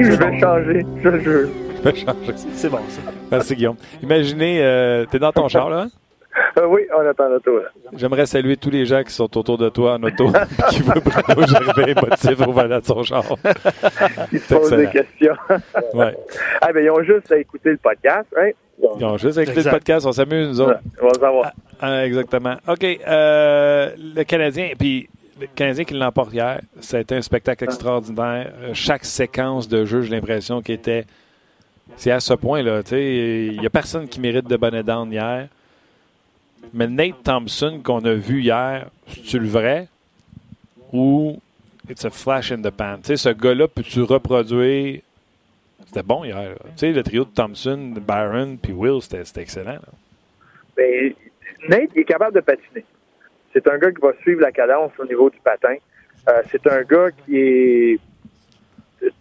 Je 0.00 0.10
vais 0.10 0.40
changer, 0.40 0.86
je 1.02 1.18
jure. 1.20 1.48
Je 1.84 1.90
vais 1.90 1.96
changer. 1.96 2.32
C'est 2.54 2.70
bon, 2.70 2.78
ça. 2.88 3.02
Merci, 3.30 3.54
Guillaume. 3.56 3.76
Imaginez, 4.02 4.62
euh, 4.62 5.04
t'es 5.10 5.18
dans 5.18 5.32
ton 5.32 5.48
char, 5.48 5.70
là? 5.70 5.86
Euh, 6.64 6.68
oui, 6.68 6.82
on 6.96 7.06
attend 7.06 7.28
l'auto. 7.28 7.60
J'aimerais 7.96 8.26
saluer 8.26 8.56
tous 8.56 8.70
les 8.70 8.86
gens 8.86 9.02
qui 9.02 9.12
sont 9.12 9.36
autour 9.36 9.58
de 9.58 9.68
toi 9.68 9.94
en 9.94 10.02
auto 10.02 10.28
qui 10.70 10.80
voient 10.80 10.94
Bruno 11.28 11.46
Gervais 11.46 11.94
motif 11.94 12.46
au 12.46 12.52
volant 12.52 12.78
de 12.78 12.84
son 12.84 13.02
char. 13.02 13.24
Ils 14.32 14.40
se 14.40 14.54
posent 14.54 14.70
des 14.70 14.86
questions. 14.88 15.34
Ouais. 15.92 16.16
ah, 16.60 16.72
ben, 16.72 16.84
ils 16.84 16.90
ont 16.90 17.02
juste 17.02 17.30
à 17.32 17.38
écouter 17.38 17.70
le 17.70 17.76
podcast, 17.78 18.26
hein? 18.38 18.50
Ils 18.98 19.04
ont 19.04 19.16
juste 19.16 19.38
écouté 19.38 19.52
le 19.54 19.58
Exact. 19.60 19.70
podcast, 19.72 20.06
on 20.06 20.12
s'amuse, 20.12 20.48
nous 20.48 20.60
autres. 20.60 20.80
On 21.00 21.04
va 21.06 21.10
le 21.14 21.20
savoir. 21.20 21.52
Ah, 21.80 22.04
exactement. 22.06 22.56
OK. 22.66 22.84
euh, 22.84 23.90
le 24.16 24.22
Canadien, 24.24 24.70
puis 24.78 25.08
le 25.40 25.46
Canadien 25.54 25.84
qui 25.84 25.94
l'emporte 25.94 26.32
hier, 26.32 26.60
ça 26.80 26.96
a 26.96 27.00
été 27.00 27.14
un 27.14 27.22
spectacle 27.22 27.64
extraordinaire. 27.64 28.52
Euh, 28.62 28.70
Chaque 28.74 29.04
séquence 29.04 29.68
de 29.68 29.84
jeu, 29.84 30.02
j'ai 30.02 30.10
l'impression 30.14 30.60
qu'il 30.62 30.74
était. 30.74 31.04
C'est 31.96 32.10
à 32.10 32.20
ce 32.20 32.34
point-là. 32.34 32.82
tu 32.82 32.90
sais, 32.90 33.46
Il 33.52 33.60
n'y 33.60 33.66
a 33.66 33.70
personne 33.70 34.08
qui 34.08 34.20
mérite 34.20 34.48
de 34.48 34.56
bonne 34.56 34.82
down 34.82 35.12
hier. 35.12 35.48
Mais 36.72 36.86
Nate 36.86 37.22
Thompson 37.22 37.80
qu'on 37.84 38.04
a 38.04 38.14
vu 38.14 38.40
hier, 38.42 38.88
c'est-tu 39.08 39.38
le 39.38 39.46
vrai? 39.48 39.88
Ou 40.92 41.38
it's 41.88 42.04
a 42.04 42.10
flash 42.10 42.50
in 42.52 42.62
the 42.62 42.70
pan? 42.70 42.96
Tu 42.98 43.08
sais, 43.08 43.16
ce 43.16 43.28
gars-là, 43.30 43.68
peux-tu 43.68 44.02
reproduire? 44.02 45.00
C'était 45.86 46.02
bon 46.02 46.24
hier. 46.24 46.54
Tu 46.64 46.70
sais, 46.76 46.92
le 46.92 47.02
trio 47.02 47.24
de 47.24 47.30
Thompson, 47.30 47.94
Byron, 48.06 48.58
puis 48.58 48.72
Will, 48.72 49.00
c'était 49.02 49.40
excellent. 49.40 49.72
là. 49.74 49.80
Ben, 50.76 51.12
Nate, 51.68 51.90
il 51.94 52.00
est 52.00 52.04
capable 52.04 52.34
de 52.34 52.40
patiner. 52.40 52.84
C'est 53.52 53.68
un 53.68 53.78
gars 53.78 53.92
qui 53.92 54.00
va 54.00 54.12
suivre 54.22 54.40
la 54.40 54.50
cadence 54.50 54.90
au 54.98 55.04
niveau 55.06 55.30
du 55.30 55.38
patin. 55.44 55.76
Euh, 56.28 56.42
c'est 56.50 56.66
un 56.66 56.82
gars 56.82 57.10
qui 57.24 57.36
est 57.38 57.98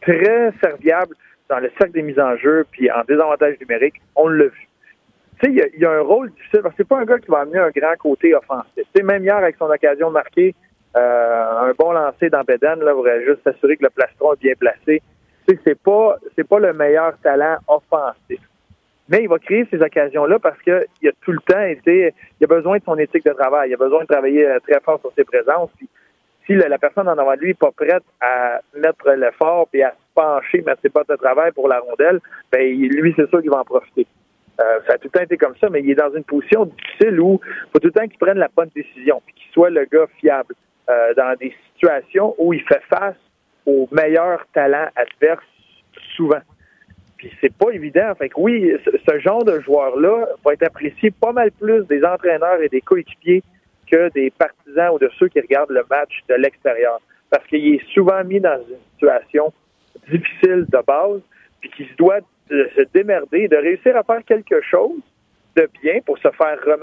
très 0.02 0.52
serviable 0.62 1.16
dans 1.50 1.60
le 1.60 1.70
cercle 1.78 1.94
des 1.94 2.02
mises 2.02 2.20
en 2.20 2.36
jeu 2.38 2.66
puis 2.72 2.90
en 2.90 3.04
désavantage 3.08 3.60
numérique. 3.60 3.96
On 4.16 4.28
l'a 4.28 4.46
vu. 4.46 4.68
Tu 5.42 5.54
sais, 5.54 5.70
il 5.74 5.82
y 5.82 5.86
a- 5.86 5.92
un 5.92 6.02
rôle 6.02 6.32
difficile 6.32 6.62
c'est 6.78 6.88
pas 6.88 7.00
un 7.00 7.06
gars 7.06 7.20
qui 7.20 7.30
va 7.30 7.40
amener 7.40 7.60
un 7.60 7.70
grand 7.70 7.96
côté 8.00 8.34
offensif. 8.36 8.72
Tu 8.76 8.84
sais, 8.96 9.04
même 9.04 9.24
hier, 9.24 9.36
avec 9.36 9.56
son 9.58 9.70
occasion 9.70 10.10
de 10.10 10.14
marquer 10.14 10.56
euh, 10.96 11.70
un 11.70 11.72
bon 11.78 11.92
lancer 11.92 12.30
dans 12.30 12.44
Beden, 12.44 12.80
là, 12.82 12.94
voudrait 12.94 13.24
juste 13.26 13.44
s'assurer 13.44 13.78
que 13.78 13.84
le 13.84 13.90
plastron 13.90 14.34
est 14.34 14.42
bien 14.42 14.54
placé. 14.60 15.02
Tu 15.48 15.56
sais, 15.56 15.60
c'est 15.66 15.80
pas, 15.80 16.18
c'est 16.36 16.48
pas 16.48 16.60
le 16.60 16.72
meilleur 16.74 17.18
talent 17.24 17.58
offensif. 17.68 18.40
Mais 19.10 19.24
il 19.24 19.28
va 19.28 19.38
créer 19.40 19.68
ces 19.70 19.82
occasions-là 19.82 20.40
parce 20.40 20.60
qu'il 20.62 20.74
a 20.74 21.12
tout 21.22 21.32
le 21.32 21.40
temps 21.40 21.62
été, 21.62 22.14
il 22.40 22.44
a 22.44 22.48
besoin 22.48 22.78
de 22.78 22.84
son 22.84 22.98
éthique 22.98 23.26
de 23.26 23.34
travail, 23.34 23.70
il 23.70 23.74
a 23.74 23.78
besoin 23.78 24.02
de 24.02 24.08
travailler 24.08 24.48
euh, 24.48 24.60
très 24.60 24.80
fort 24.80 25.00
sur 25.02 25.12
ses 25.16 25.24
présences. 25.24 25.70
Puis, 25.78 25.90
si 26.46 26.56
la, 26.56 26.78
personne 26.78 27.08
en 27.08 27.18
avant 27.18 27.36
de 27.36 27.40
lui 27.40 27.48
n'est 27.50 27.54
pas 27.54 27.72
prête 27.72 28.04
à 28.22 28.62
mettre 28.76 29.10
l'effort 29.12 29.68
et 29.74 29.84
à 29.84 29.92
se 29.92 29.96
pencher, 30.14 30.62
mettre 30.62 30.82
ses 30.82 30.90
potes 30.90 31.10
de 31.10 31.16
travail 31.16 31.52
pour 31.52 31.68
la 31.68 31.80
rondelle, 31.80 32.20
ben 32.52 32.62
lui, 32.62 33.14
c'est 33.16 33.30
sûr 33.30 33.42
qu'il 33.42 33.50
va 33.50 33.60
en 33.60 33.64
profiter. 33.64 34.06
Euh, 34.60 34.80
ça 34.88 34.94
a 34.94 34.98
tout 34.98 35.10
le 35.12 35.18
temps 35.18 35.24
été 35.24 35.38
comme 35.38 35.56
ça, 35.60 35.70
mais 35.70 35.82
il 35.82 35.90
est 35.90 35.96
dans 35.96 36.14
une 36.14 36.24
position 36.24 36.66
difficile 36.66 37.20
où 37.20 37.40
il 37.44 37.72
faut 37.72 37.80
tout 37.80 37.88
le 37.88 37.92
temps 37.92 38.08
qu'il 38.08 38.20
prenne 38.20 38.38
la 38.38 38.50
bonne 38.56 38.70
décision, 38.76 39.22
puis 39.26 39.34
qu'il 39.36 39.52
soit 39.52 39.72
le 39.72 39.86
gars 39.86 40.06
fiable 40.20 40.54
euh, 40.90 41.14
dans 41.16 41.36
des 41.40 41.56
situations 41.74 42.36
où 42.38 42.54
il 42.54 42.62
fait 42.62 42.82
face 42.90 43.16
aux 43.66 43.88
meilleurs 43.92 44.46
talents 44.54 44.90
adverses 44.96 45.44
souvent. 46.16 46.42
Puis 47.18 47.32
c'est 47.42 47.54
pas 47.54 47.72
évident. 47.72 48.14
Fait 48.16 48.30
que 48.30 48.36
oui, 48.38 48.74
ce, 48.84 49.20
genre 49.20 49.44
de 49.44 49.60
joueur-là 49.62 50.28
va 50.44 50.54
être 50.54 50.64
apprécié 50.64 51.10
pas 51.12 51.32
mal 51.32 51.52
plus 51.52 51.86
des 51.88 52.04
entraîneurs 52.04 52.62
et 52.62 52.70
des 52.70 52.82
coéquipiers 52.82 53.42
que 53.90 54.10
des 54.10 54.30
partisans 54.32 54.94
ou 54.94 55.00
de 55.00 55.10
ceux 55.18 55.30
qui 55.30 55.40
regardent 55.40 55.72
le 55.72 55.86
match 55.90 56.22
de 56.28 56.36
l'extérieur. 56.36 57.00
Parce 57.30 57.46
qu'il 57.48 57.76
est 57.76 57.94
souvent 57.94 58.24
mis 58.24 58.40
dans 58.40 58.60
une 58.70 58.78
situation 58.94 59.54
difficile 60.10 60.66
de 60.68 60.86
base, 60.86 61.22
puis 61.62 61.70
qu'il 61.72 61.88
se 61.88 61.96
doit 61.96 62.20
de 62.50 62.70
se 62.76 62.82
démerder, 62.94 63.48
de 63.48 63.56
réussir 63.56 63.96
à 63.96 64.04
faire 64.04 64.24
quelque 64.26 64.62
chose 64.62 65.02
de 65.56 65.70
bien 65.82 66.00
pour 66.06 66.18
se 66.18 66.30
faire 66.32 66.58
remettre 66.66 66.82